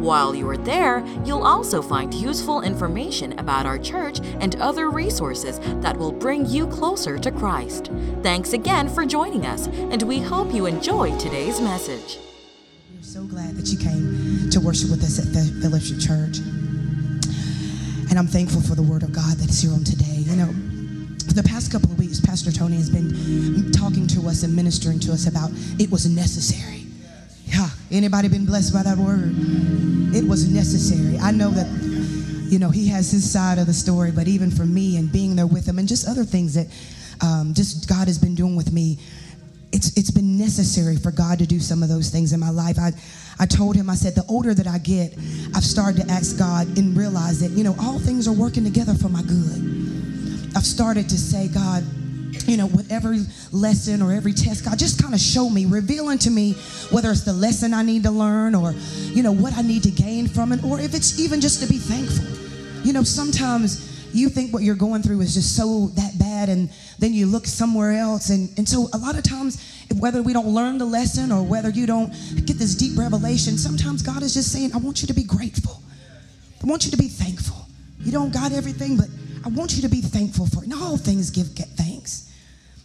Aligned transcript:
While 0.00 0.34
you 0.34 0.48
are 0.48 0.56
there, 0.56 1.04
you'll 1.26 1.44
also 1.44 1.82
find 1.82 2.14
useful 2.14 2.62
information 2.62 3.38
about 3.38 3.66
our 3.66 3.76
church 3.76 4.20
and 4.40 4.56
other 4.56 4.88
resources 4.88 5.60
that 5.82 5.94
will 5.94 6.10
bring 6.10 6.46
you 6.46 6.66
closer 6.68 7.18
to 7.18 7.30
Christ. 7.30 7.90
Thanks 8.22 8.54
again 8.54 8.88
for 8.88 9.04
joining 9.04 9.44
us, 9.44 9.66
and 9.66 10.02
we 10.04 10.18
hope 10.18 10.54
you 10.54 10.64
enjoy 10.64 11.14
today's 11.18 11.60
message. 11.60 12.18
We're 12.96 13.02
so 13.02 13.24
glad 13.24 13.56
that 13.56 13.68
you 13.68 13.76
came 13.76 14.48
to 14.48 14.58
worship 14.60 14.88
with 14.88 15.04
us 15.04 15.18
at 15.18 15.34
the 15.34 15.60
Fellowship 15.60 16.00
Church. 16.00 16.38
And 18.08 18.18
I'm 18.18 18.26
thankful 18.26 18.62
for 18.62 18.74
the 18.74 18.82
Word 18.82 19.02
of 19.02 19.12
God 19.12 19.36
that 19.36 19.50
is 19.50 19.60
here 19.60 19.72
on 19.72 19.84
today. 19.84 20.24
You 20.24 20.36
know, 20.36 20.54
for 21.26 21.34
the 21.34 21.42
past 21.44 21.70
couple 21.70 21.92
of 21.92 21.98
weeks, 21.98 22.20
Pastor 22.20 22.50
Tony 22.50 22.76
has 22.76 22.88
been 22.88 23.70
talking 23.72 24.06
to 24.06 24.28
us 24.28 24.44
and 24.44 24.56
ministering 24.56 24.98
to 25.00 25.12
us 25.12 25.26
about 25.26 25.50
it 25.78 25.90
was 25.90 26.08
necessary. 26.08 26.86
Yeah. 27.50 27.68
Anybody 27.90 28.28
been 28.28 28.46
blessed 28.46 28.72
by 28.72 28.82
that 28.84 28.96
word? 28.96 29.34
It 30.14 30.26
was 30.26 30.48
necessary. 30.48 31.18
I 31.18 31.32
know 31.32 31.50
that, 31.50 31.66
you 32.50 32.58
know, 32.58 32.70
he 32.70 32.88
has 32.88 33.10
his 33.10 33.28
side 33.28 33.58
of 33.58 33.66
the 33.66 33.72
story, 33.72 34.12
but 34.12 34.28
even 34.28 34.50
for 34.50 34.64
me 34.64 34.96
and 34.96 35.10
being 35.10 35.36
there 35.36 35.46
with 35.46 35.66
him 35.66 35.78
and 35.78 35.88
just 35.88 36.08
other 36.08 36.24
things 36.24 36.54
that 36.54 36.66
um, 37.20 37.52
just 37.54 37.88
God 37.88 38.06
has 38.06 38.18
been 38.18 38.34
doing 38.34 38.56
with 38.56 38.72
me, 38.72 38.98
it's 39.72 39.96
it's 39.96 40.10
been 40.10 40.36
necessary 40.36 40.96
for 40.96 41.12
God 41.12 41.38
to 41.38 41.46
do 41.46 41.60
some 41.60 41.82
of 41.82 41.88
those 41.88 42.10
things 42.10 42.32
in 42.32 42.40
my 42.40 42.50
life. 42.50 42.76
I 42.78 42.90
I 43.38 43.46
told 43.46 43.76
him, 43.76 43.88
I 43.88 43.94
said, 43.94 44.14
the 44.14 44.24
older 44.28 44.52
that 44.52 44.66
I 44.66 44.78
get, 44.78 45.14
I've 45.54 45.64
started 45.64 46.06
to 46.06 46.12
ask 46.12 46.38
God 46.38 46.66
and 46.76 46.96
realize 46.96 47.40
that, 47.40 47.50
you 47.56 47.64
know, 47.64 47.74
all 47.80 47.98
things 47.98 48.28
are 48.28 48.34
working 48.34 48.64
together 48.64 48.94
for 48.94 49.08
my 49.08 49.22
good. 49.22 50.52
I've 50.56 50.66
started 50.66 51.08
to 51.08 51.18
say, 51.18 51.48
God, 51.48 51.84
you 52.46 52.56
know, 52.56 52.66
with 52.66 52.90
every 52.90 53.20
lesson 53.52 54.02
or 54.02 54.12
every 54.12 54.32
test, 54.32 54.64
God, 54.64 54.78
just 54.78 55.02
kind 55.02 55.14
of 55.14 55.20
show 55.20 55.48
me, 55.48 55.66
revealing 55.66 56.18
to 56.18 56.30
me 56.30 56.54
whether 56.90 57.10
it's 57.10 57.24
the 57.24 57.32
lesson 57.32 57.74
I 57.74 57.82
need 57.82 58.02
to 58.04 58.10
learn 58.10 58.54
or, 58.54 58.72
you 58.98 59.22
know, 59.22 59.32
what 59.32 59.56
I 59.56 59.62
need 59.62 59.82
to 59.84 59.90
gain 59.90 60.26
from 60.28 60.52
it, 60.52 60.62
or 60.64 60.80
if 60.80 60.94
it's 60.94 61.18
even 61.18 61.40
just 61.40 61.62
to 61.62 61.68
be 61.68 61.78
thankful. 61.78 62.26
You 62.84 62.92
know, 62.92 63.02
sometimes 63.02 63.90
you 64.12 64.28
think 64.28 64.52
what 64.52 64.62
you're 64.62 64.74
going 64.74 65.02
through 65.02 65.20
is 65.20 65.34
just 65.34 65.56
so 65.56 65.88
that 65.94 66.18
bad, 66.18 66.48
and 66.48 66.70
then 66.98 67.12
you 67.12 67.26
look 67.26 67.46
somewhere 67.46 67.92
else. 67.92 68.30
And, 68.30 68.50
and 68.56 68.68
so, 68.68 68.88
a 68.92 68.98
lot 68.98 69.16
of 69.16 69.22
times, 69.22 69.84
whether 69.98 70.22
we 70.22 70.32
don't 70.32 70.48
learn 70.48 70.78
the 70.78 70.84
lesson 70.84 71.30
or 71.30 71.42
whether 71.42 71.70
you 71.70 71.86
don't 71.86 72.10
get 72.46 72.58
this 72.58 72.74
deep 72.74 72.98
revelation, 72.98 73.58
sometimes 73.58 74.02
God 74.02 74.22
is 74.22 74.34
just 74.34 74.52
saying, 74.52 74.72
I 74.74 74.78
want 74.78 75.02
you 75.02 75.08
to 75.08 75.14
be 75.14 75.24
grateful. 75.24 75.80
I 76.62 76.66
want 76.66 76.84
you 76.84 76.90
to 76.90 76.96
be 76.96 77.08
thankful. 77.08 77.66
You 78.00 78.12
don't 78.12 78.32
got 78.32 78.52
everything, 78.52 78.96
but 78.96 79.08
I 79.44 79.48
want 79.48 79.76
you 79.76 79.82
to 79.82 79.88
be 79.88 80.00
thankful 80.00 80.46
for 80.46 80.62
it. 80.62 80.66
In 80.66 80.72
all 80.72 80.96
things, 80.96 81.30
give 81.30 81.48
thanks. 81.48 81.99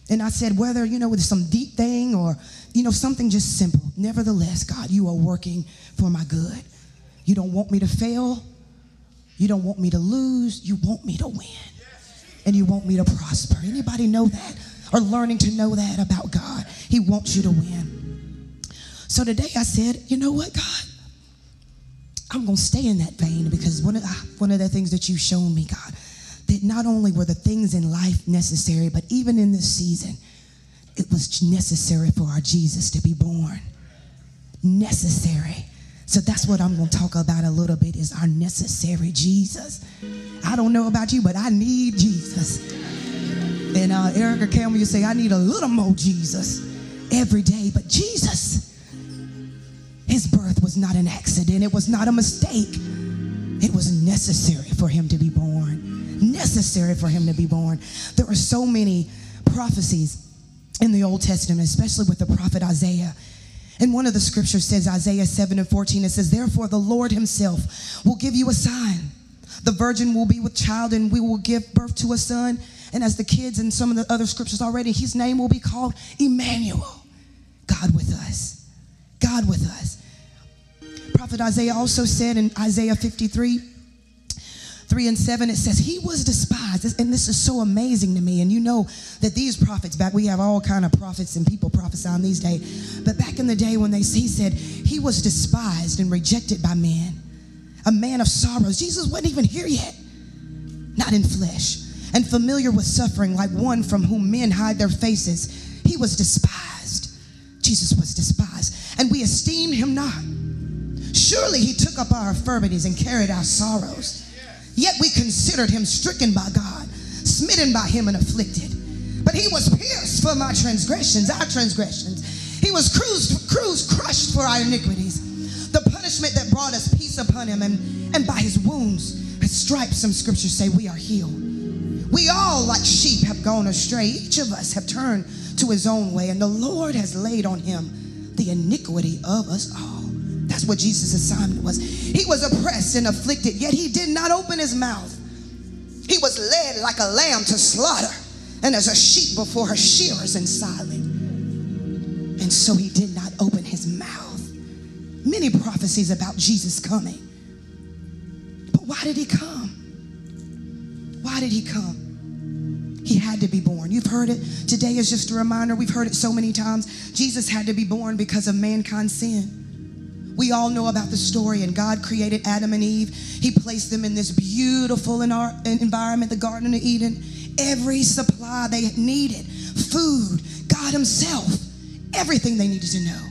And 0.08 0.22
I 0.22 0.28
said, 0.28 0.56
whether, 0.56 0.84
you 0.84 0.98
know, 0.98 1.08
with 1.08 1.20
some 1.20 1.46
deep 1.50 1.74
thing 1.74 2.14
or, 2.14 2.36
you 2.72 2.82
know, 2.82 2.92
something 2.92 3.28
just 3.28 3.58
simple. 3.58 3.80
Nevertheless, 3.96 4.62
God, 4.62 4.90
you 4.90 5.08
are 5.08 5.14
working 5.14 5.64
for 5.98 6.08
my 6.10 6.22
good. 6.24 6.62
You 7.24 7.34
don't 7.34 7.52
want 7.52 7.70
me 7.70 7.80
to 7.80 7.88
fail. 7.88 8.42
You 9.36 9.48
don't 9.48 9.64
want 9.64 9.78
me 9.78 9.90
to 9.90 9.98
lose. 9.98 10.64
You 10.64 10.78
want 10.84 11.04
me 11.04 11.16
to 11.18 11.26
win. 11.26 11.48
And 12.44 12.54
you 12.54 12.64
want 12.64 12.86
me 12.86 12.96
to 12.96 13.04
prosper. 13.04 13.56
Anybody 13.64 14.06
know 14.06 14.26
that? 14.26 14.56
Or 14.92 15.00
learning 15.00 15.38
to 15.38 15.50
know 15.50 15.74
that 15.74 15.98
about 15.98 16.30
God? 16.30 16.64
He 16.88 17.00
wants 17.00 17.34
you 17.34 17.42
to 17.42 17.50
win. 17.50 18.52
So 19.08 19.24
today 19.24 19.50
I 19.56 19.64
said, 19.64 20.02
you 20.06 20.16
know 20.16 20.30
what, 20.30 20.54
God? 20.54 20.84
I'm 22.30 22.44
going 22.44 22.56
to 22.56 22.62
stay 22.62 22.86
in 22.86 22.98
that 22.98 23.14
vein 23.14 23.48
because 23.48 23.82
one 23.82 23.96
of, 23.96 24.02
one 24.40 24.50
of 24.50 24.58
the 24.58 24.68
things 24.68 24.90
that 24.92 25.08
you've 25.08 25.20
shown 25.20 25.54
me, 25.54 25.64
God, 25.64 25.92
not 26.66 26.86
only 26.86 27.12
were 27.12 27.24
the 27.24 27.34
things 27.34 27.74
in 27.74 27.90
life 27.90 28.26
necessary, 28.26 28.88
but 28.88 29.04
even 29.08 29.38
in 29.38 29.52
this 29.52 29.76
season, 29.76 30.16
it 30.96 31.06
was 31.10 31.42
necessary 31.42 32.10
for 32.10 32.24
our 32.24 32.40
Jesus 32.40 32.90
to 32.90 33.00
be 33.02 33.14
born. 33.14 33.60
Necessary. 34.62 35.66
So 36.06 36.20
that's 36.20 36.46
what 36.46 36.60
I'm 36.60 36.76
going 36.76 36.88
to 36.88 36.98
talk 36.98 37.14
about 37.14 37.44
a 37.44 37.50
little 37.50 37.76
bit 37.76 37.96
is 37.96 38.12
our 38.12 38.26
necessary 38.26 39.10
Jesus. 39.12 39.84
I 40.46 40.56
don't 40.56 40.72
know 40.72 40.88
about 40.88 41.12
you, 41.12 41.20
but 41.20 41.36
I 41.36 41.50
need 41.50 41.98
Jesus. 41.98 42.72
And 43.76 43.92
uh, 43.92 44.12
Erica 44.14 44.46
Campbell, 44.46 44.78
you 44.78 44.86
say, 44.86 45.04
I 45.04 45.12
need 45.12 45.32
a 45.32 45.38
little 45.38 45.68
more 45.68 45.92
Jesus 45.94 46.64
every 47.12 47.42
day. 47.42 47.70
But 47.74 47.88
Jesus, 47.88 48.72
his 50.06 50.26
birth 50.26 50.62
was 50.62 50.76
not 50.76 50.94
an 50.94 51.06
accident. 51.06 51.62
It 51.62 51.72
was 51.72 51.88
not 51.88 52.08
a 52.08 52.12
mistake. 52.12 52.80
It 53.62 53.74
was 53.74 53.92
necessary 54.02 54.70
for 54.70 54.88
him 54.88 55.08
to 55.08 55.18
be 55.18 55.28
born 55.28 55.95
necessary 56.20 56.94
for 56.94 57.08
him 57.08 57.26
to 57.26 57.34
be 57.34 57.46
born. 57.46 57.80
There 58.16 58.26
are 58.28 58.34
so 58.34 58.66
many 58.66 59.08
prophecies 59.52 60.26
in 60.80 60.92
the 60.92 61.04
Old 61.04 61.22
Testament, 61.22 61.62
especially 61.62 62.06
with 62.08 62.18
the 62.18 62.26
prophet 62.26 62.62
Isaiah. 62.62 63.14
And 63.80 63.92
one 63.92 64.06
of 64.06 64.14
the 64.14 64.20
scriptures 64.20 64.64
says, 64.64 64.88
Isaiah 64.88 65.26
7 65.26 65.58
and 65.58 65.68
14, 65.68 66.04
it 66.04 66.10
says, 66.10 66.30
Therefore 66.30 66.68
the 66.68 66.78
Lord 66.78 67.12
himself 67.12 68.04
will 68.04 68.16
give 68.16 68.34
you 68.34 68.48
a 68.48 68.54
sign. 68.54 69.10
The 69.64 69.72
virgin 69.72 70.14
will 70.14 70.26
be 70.26 70.40
with 70.40 70.54
child, 70.54 70.92
and 70.92 71.10
we 71.10 71.20
will 71.20 71.38
give 71.38 71.72
birth 71.74 71.94
to 71.96 72.12
a 72.12 72.18
son. 72.18 72.58
And 72.92 73.02
as 73.02 73.16
the 73.16 73.24
kids 73.24 73.58
and 73.58 73.72
some 73.72 73.90
of 73.90 73.96
the 73.96 74.10
other 74.12 74.26
scriptures 74.26 74.62
already, 74.62 74.92
his 74.92 75.14
name 75.14 75.38
will 75.38 75.48
be 75.48 75.60
called 75.60 75.94
Emmanuel, 76.18 77.02
God 77.66 77.94
with 77.94 78.12
us. 78.12 78.66
God 79.20 79.48
with 79.48 79.66
us. 79.66 80.02
Prophet 81.14 81.40
Isaiah 81.40 81.74
also 81.74 82.04
said 82.04 82.36
in 82.36 82.50
Isaiah 82.58 82.94
53, 82.94 83.60
3 84.96 85.08
and 85.08 85.18
7, 85.18 85.50
it 85.50 85.56
says, 85.56 85.76
He 85.76 85.98
was 85.98 86.24
despised. 86.24 86.98
And 86.98 87.12
this 87.12 87.28
is 87.28 87.36
so 87.36 87.60
amazing 87.60 88.14
to 88.14 88.20
me. 88.22 88.40
And 88.40 88.50
you 88.50 88.60
know 88.60 88.88
that 89.20 89.34
these 89.34 89.54
prophets, 89.54 89.94
back, 89.94 90.14
we 90.14 90.24
have 90.24 90.40
all 90.40 90.58
kind 90.58 90.86
of 90.86 90.92
prophets 90.92 91.36
and 91.36 91.46
people 91.46 91.68
prophesying 91.68 92.22
these 92.22 92.40
days. 92.40 93.00
But 93.00 93.18
back 93.18 93.38
in 93.38 93.46
the 93.46 93.54
day 93.54 93.76
when 93.76 93.90
they 93.90 93.98
he 93.98 94.26
said, 94.26 94.54
He 94.54 94.98
was 94.98 95.20
despised 95.20 96.00
and 96.00 96.10
rejected 96.10 96.62
by 96.62 96.72
men, 96.72 97.12
a 97.84 97.92
man 97.92 98.22
of 98.22 98.26
sorrows. 98.26 98.78
Jesus 98.78 99.06
wasn't 99.06 99.30
even 99.32 99.44
here 99.44 99.66
yet, 99.66 99.94
not 100.96 101.12
in 101.12 101.22
flesh, 101.24 101.76
and 102.14 102.26
familiar 102.26 102.70
with 102.70 102.86
suffering, 102.86 103.34
like 103.34 103.50
one 103.50 103.82
from 103.82 104.02
whom 104.02 104.30
men 104.30 104.50
hide 104.50 104.78
their 104.78 104.88
faces. 104.88 105.82
He 105.84 105.98
was 105.98 106.16
despised. 106.16 107.10
Jesus 107.60 107.92
was 107.92 108.14
despised. 108.14 108.98
And 108.98 109.10
we 109.10 109.18
esteemed 109.18 109.74
him 109.74 109.94
not. 109.94 111.14
Surely 111.14 111.60
he 111.60 111.74
took 111.74 111.98
up 111.98 112.12
our 112.12 112.30
infirmities 112.30 112.86
and 112.86 112.96
carried 112.96 113.28
our 113.28 113.44
sorrows. 113.44 114.25
Yet 114.76 114.94
we 115.00 115.10
considered 115.10 115.70
him 115.70 115.84
stricken 115.84 116.32
by 116.32 116.48
God, 116.54 116.86
smitten 117.24 117.72
by 117.72 117.88
him 117.88 118.08
and 118.08 118.16
afflicted. 118.16 119.24
But 119.24 119.34
he 119.34 119.48
was 119.48 119.68
pierced 119.68 120.22
for 120.22 120.36
my 120.36 120.52
transgressions, 120.52 121.30
our 121.30 121.46
transgressions. 121.46 122.60
He 122.60 122.70
was 122.70 122.94
cruised, 122.94 123.50
cruised, 123.50 123.98
crushed 123.98 124.34
for 124.34 124.42
our 124.42 124.60
iniquities. 124.60 125.72
The 125.72 125.80
punishment 125.90 126.34
that 126.34 126.50
brought 126.50 126.74
us 126.74 126.94
peace 126.94 127.18
upon 127.18 127.48
him, 127.48 127.62
and, 127.62 128.14
and 128.14 128.26
by 128.26 128.38
his 128.38 128.58
wounds, 128.58 129.40
his 129.40 129.56
stripes, 129.56 129.96
some 129.96 130.12
scriptures 130.12 130.52
say, 130.52 130.68
we 130.68 130.88
are 130.88 130.94
healed. 130.94 131.32
We 132.12 132.28
all, 132.28 132.64
like 132.64 132.84
sheep, 132.84 133.26
have 133.26 133.42
gone 133.42 133.66
astray. 133.66 134.06
Each 134.06 134.38
of 134.38 134.52
us 134.52 134.72
have 134.74 134.86
turned 134.86 135.24
to 135.58 135.70
his 135.70 135.86
own 135.86 136.12
way, 136.12 136.28
and 136.28 136.40
the 136.40 136.46
Lord 136.46 136.94
has 136.94 137.16
laid 137.16 137.46
on 137.46 137.60
him 137.60 137.90
the 138.36 138.50
iniquity 138.50 139.18
of 139.24 139.48
us 139.48 139.72
all. 139.74 139.95
What 140.66 140.78
Jesus' 140.78 141.14
assignment 141.14 141.62
was. 141.62 141.78
He 141.78 142.24
was 142.26 142.42
oppressed 142.42 142.96
and 142.96 143.06
afflicted, 143.06 143.54
yet 143.54 143.72
he 143.72 143.88
did 143.88 144.08
not 144.08 144.30
open 144.30 144.58
his 144.58 144.74
mouth. 144.74 145.12
He 146.08 146.18
was 146.18 146.38
led 146.38 146.82
like 146.82 146.98
a 146.98 147.08
lamb 147.08 147.44
to 147.44 147.58
slaughter, 147.58 148.14
and 148.62 148.74
as 148.74 148.88
a 148.88 148.94
sheep 148.94 149.36
before 149.36 149.66
her 149.66 149.76
shearers 149.76 150.36
and 150.36 150.48
silent. 150.48 151.04
And 152.40 152.52
so 152.52 152.74
he 152.74 152.88
did 152.90 153.14
not 153.14 153.32
open 153.40 153.64
his 153.64 153.86
mouth. 153.86 154.40
Many 155.24 155.50
prophecies 155.50 156.10
about 156.10 156.36
Jesus 156.36 156.78
coming. 156.78 157.18
But 158.72 158.82
why 158.82 159.00
did 159.02 159.16
he 159.16 159.24
come? 159.24 159.70
Why 161.22 161.40
did 161.40 161.50
he 161.50 161.62
come? 161.62 163.02
He 163.04 163.18
had 163.18 163.40
to 163.40 163.48
be 163.48 163.60
born. 163.60 163.90
You've 163.90 164.06
heard 164.06 164.28
it. 164.28 164.38
Today 164.68 164.96
is 164.96 165.10
just 165.10 165.30
a 165.30 165.34
reminder. 165.34 165.74
We've 165.74 165.90
heard 165.90 166.06
it 166.06 166.14
so 166.14 166.32
many 166.32 166.52
times. 166.52 167.12
Jesus 167.12 167.48
had 167.48 167.66
to 167.66 167.72
be 167.72 167.84
born 167.84 168.16
because 168.16 168.46
of 168.46 168.54
mankind's 168.54 169.12
sin. 169.14 169.65
We 170.36 170.52
all 170.52 170.68
know 170.68 170.88
about 170.88 171.08
the 171.10 171.16
story, 171.16 171.62
and 171.62 171.74
God 171.74 172.02
created 172.02 172.46
Adam 172.46 172.74
and 172.74 172.84
Eve. 172.84 173.14
He 173.14 173.50
placed 173.50 173.90
them 173.90 174.04
in 174.04 174.14
this 174.14 174.30
beautiful 174.30 175.22
environment, 175.22 176.30
the 176.30 176.36
Garden 176.36 176.74
of 176.74 176.82
Eden. 176.82 177.22
Every 177.58 178.02
supply 178.02 178.68
they 178.70 178.90
needed, 178.98 179.46
food, 179.46 180.42
God 180.68 180.92
Himself, 180.92 181.48
everything 182.14 182.58
they 182.58 182.68
needed 182.68 182.90
to 182.90 183.00
know. 183.00 183.22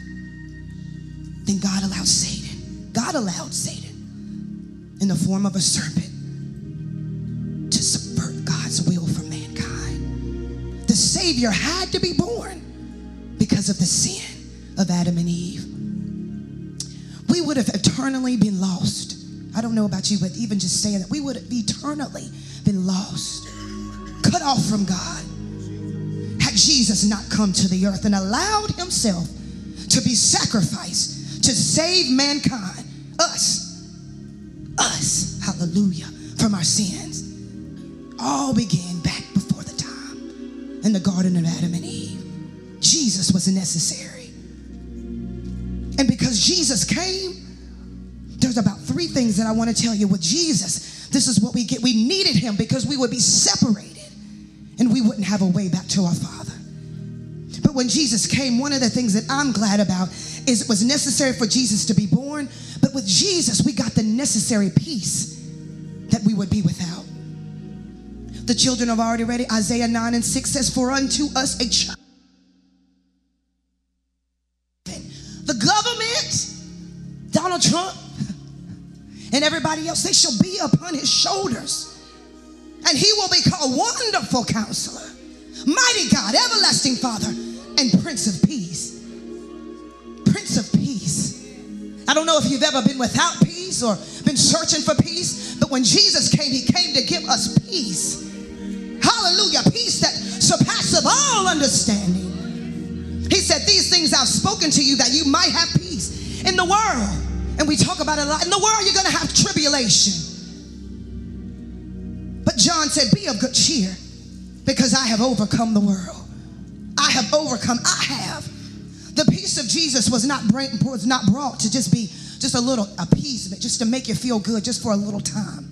Then 1.44 1.60
God 1.60 1.84
allowed 1.84 2.08
Satan, 2.08 2.90
God 2.92 3.14
allowed 3.14 3.54
Satan 3.54 4.98
in 5.00 5.08
the 5.08 5.16
form 5.16 5.46
of 5.46 5.56
a 5.56 5.62
serpent 5.62 6.10
to 7.72 7.84
subvert 7.84 8.46
God's 8.46 8.82
will 8.88 9.06
for 9.06 9.24
mankind. 9.24 10.88
The 10.88 10.96
Savior 10.96 11.52
had 11.52 11.92
to 11.92 12.00
be 12.00 12.14
born 12.18 13.36
because 13.38 13.70
of 13.70 13.78
the 13.78 13.86
sin 13.86 14.24
of 14.80 14.90
Adam 14.90 15.20
and 15.20 15.30
Eve. 15.30 15.65
We 17.36 17.42
would 17.42 17.58
have 17.58 17.68
eternally 17.68 18.38
been 18.38 18.62
lost. 18.62 19.18
I 19.58 19.62
don't 19.62 19.76
know 19.76 19.84
about 19.84 20.10
you, 20.10 20.18
but 20.20 20.32
even 20.38 20.58
just 20.58 20.82
saying 20.82 21.00
that, 21.00 21.10
we 21.10 21.20
would 21.20 21.36
have 21.36 21.52
eternally 21.52 22.30
been 22.64 22.88
lost, 22.88 23.46
cut 24.24 24.42
off 24.42 24.64
from 24.64 24.86
God, 24.86 25.22
had 26.42 26.56
Jesus 26.56 27.04
not 27.04 27.30
come 27.30 27.52
to 27.52 27.68
the 27.68 27.88
earth 27.88 28.06
and 28.06 28.16
allowed 28.16 28.72
himself 28.80 29.28
to 29.90 30.00
be 30.00 30.16
sacrificed 30.16 31.44
to 31.44 31.52
save 31.52 32.10
mankind, 32.10 32.86
us, 33.20 33.84
us, 34.80 35.38
hallelujah, 35.46 36.08
from 36.38 36.56
our 36.56 36.64
sins. 36.64 38.16
All 38.18 38.56
began 38.56 39.02
back 39.02 39.24
before 39.34 39.64
the 39.64 39.76
time 39.76 40.80
in 40.86 40.94
the 40.94 41.02
Garden 41.02 41.36
of 41.36 41.46
Adam 41.46 41.74
and 41.74 41.84
Eve. 41.84 42.24
Jesus 42.80 43.34
was 43.34 43.50
necessary. 43.50 44.15
And 45.98 46.08
because 46.08 46.42
Jesus 46.44 46.84
came, 46.84 47.46
there's 48.38 48.58
about 48.58 48.80
three 48.80 49.08
things 49.08 49.38
that 49.38 49.48
I 49.48 49.52
want 49.52 49.76
to 49.76 49.82
tell 49.82 49.96
you 49.96 50.08
with 50.08 50.22
Jesus. 50.22 51.08
This 51.10 51.28
is 51.28 51.40
what 51.40 51.54
we 51.54 51.64
get. 51.64 51.82
We 51.82 51.94
needed 51.94 52.36
him 52.36 52.56
because 52.56 52.86
we 52.86 52.98
would 52.98 53.12
be 53.12 53.20
separated 53.20 54.04
and 54.80 54.92
we 54.92 55.02
wouldn't 55.02 55.26
have 55.26 55.42
a 55.42 55.48
way 55.48 55.70
back 55.70 55.88
to 55.90 56.04
our 56.04 56.14
Father. 56.14 56.54
But 57.64 57.74
when 57.74 57.88
Jesus 57.88 58.28
came, 58.28 58.60
one 58.60 58.74
of 58.74 58.82
the 58.82 58.90
things 58.90 59.14
that 59.14 59.26
I'm 59.30 59.52
glad 59.52 59.80
about 59.80 60.10
is 60.10 60.62
it 60.64 60.70
was 60.70 60.84
necessary 60.84 61.34
for 61.34 61.48
Jesus 61.48 61.86
to 61.86 61.94
be 61.94 62.06
born, 62.06 62.50
but 62.82 62.94
with 62.94 63.08
Jesus, 63.08 63.64
we 63.66 63.74
got 63.74 63.94
the 63.94 64.04
necessary 64.04 64.70
peace 64.70 65.42
that 66.10 66.22
we 66.24 66.34
would 66.34 66.50
be 66.50 66.62
without. 66.62 67.06
The 68.46 68.54
children 68.54 68.90
have 68.90 69.00
already 69.00 69.24
read 69.24 69.42
it. 69.42 69.52
Isaiah 69.52 69.88
9 69.88 70.14
and 70.14 70.24
6 70.24 70.50
says, 70.52 70.70
For 70.74 70.92
unto 70.92 71.26
us 71.36 71.60
a 71.60 71.70
child. 71.70 72.00
Everybody 79.66 79.88
else, 79.88 80.04
they 80.04 80.14
shall 80.14 80.38
be 80.42 80.60
upon 80.60 80.94
his 80.94 81.12
shoulders. 81.12 81.92
And 82.88 82.98
he 82.98 83.12
will 83.14 83.30
be 83.30 83.42
called 83.50 83.76
Wonderful 83.76 84.46
Counselor, 84.46 85.10
Mighty 85.66 86.10
God, 86.10 86.36
Everlasting 86.36 86.96
Father, 86.96 87.30
and 87.30 88.04
Prince 88.04 88.28
of 88.28 88.48
Peace. 88.48 89.04
Prince 90.32 90.58
of 90.58 90.80
Peace. 90.80 92.06
I 92.08 92.14
don't 92.14 92.28
know 92.28 92.38
if 92.38 92.50
you've 92.52 92.62
ever 92.62 92.84
been 92.84 93.00
without 93.00 93.38
peace 93.44 93.82
or 93.82 93.96
been 94.24 94.38
searching 94.38 94.82
for 94.82 94.94
peace, 95.02 95.56
but 95.60 95.72
when 95.72 95.84
Jesus 95.84 96.30
came, 96.30 96.52
he 96.52 96.62
came 96.62 96.94
to 96.94 97.04
give 97.04 97.24
us 97.24 97.58
peace. 97.68 98.22
Hallelujah. 99.02 99.64
Peace 99.72 100.00
that 100.02 100.14
surpasses 100.14 101.04
all 101.06 101.48
understanding. 101.48 103.26
He 103.32 103.42
said, 103.42 103.66
These 103.66 103.90
things 103.90 104.14
I've 104.14 104.28
spoken 104.28 104.70
to 104.70 104.84
you 104.84 104.98
that 104.98 105.12
you 105.12 105.26
might 105.26 105.50
have 105.50 105.70
peace 105.82 106.44
in 106.46 106.56
the 106.56 106.66
world. 106.66 107.26
And 107.58 107.68
we 107.68 107.78
talk 107.78 108.00
about 108.00 108.20
it 108.20 108.26
a 108.26 108.30
lot. 108.30 108.44
In 108.44 108.50
the 108.50 108.60
world, 108.60 108.84
you're 108.84 108.94
going 108.94 109.08
to 109.08 109.18
have 109.18 109.32
But 112.46 112.56
John 112.56 112.88
said, 112.88 113.14
Be 113.14 113.28
of 113.28 113.40
good 113.40 113.54
cheer 113.54 113.94
because 114.64 114.94
I 114.94 115.06
have 115.08 115.20
overcome 115.20 115.74
the 115.74 115.82
world. 115.82 116.26
I 116.98 117.12
have 117.12 117.34
overcome. 117.34 117.80
I 117.84 118.06
have. 118.06 118.46
The 119.16 119.26
peace 119.30 119.58
of 119.62 119.68
Jesus 119.68 120.10
was 120.10 120.26
not, 120.26 120.44
was 120.84 121.06
not 121.06 121.26
brought 121.26 121.60
to 121.62 121.72
just 121.72 121.92
be 121.92 122.08
just 122.40 122.56
a 122.56 122.62
little 122.62 122.88
appeasement, 123.00 123.62
just 123.62 123.80
to 123.80 123.86
make 123.86 124.08
you 124.08 124.16
feel 124.16 124.40
good 124.40 124.64
just 124.64 124.82
for 124.82 124.94
a 124.94 124.96
little 124.96 125.20
time. 125.20 125.72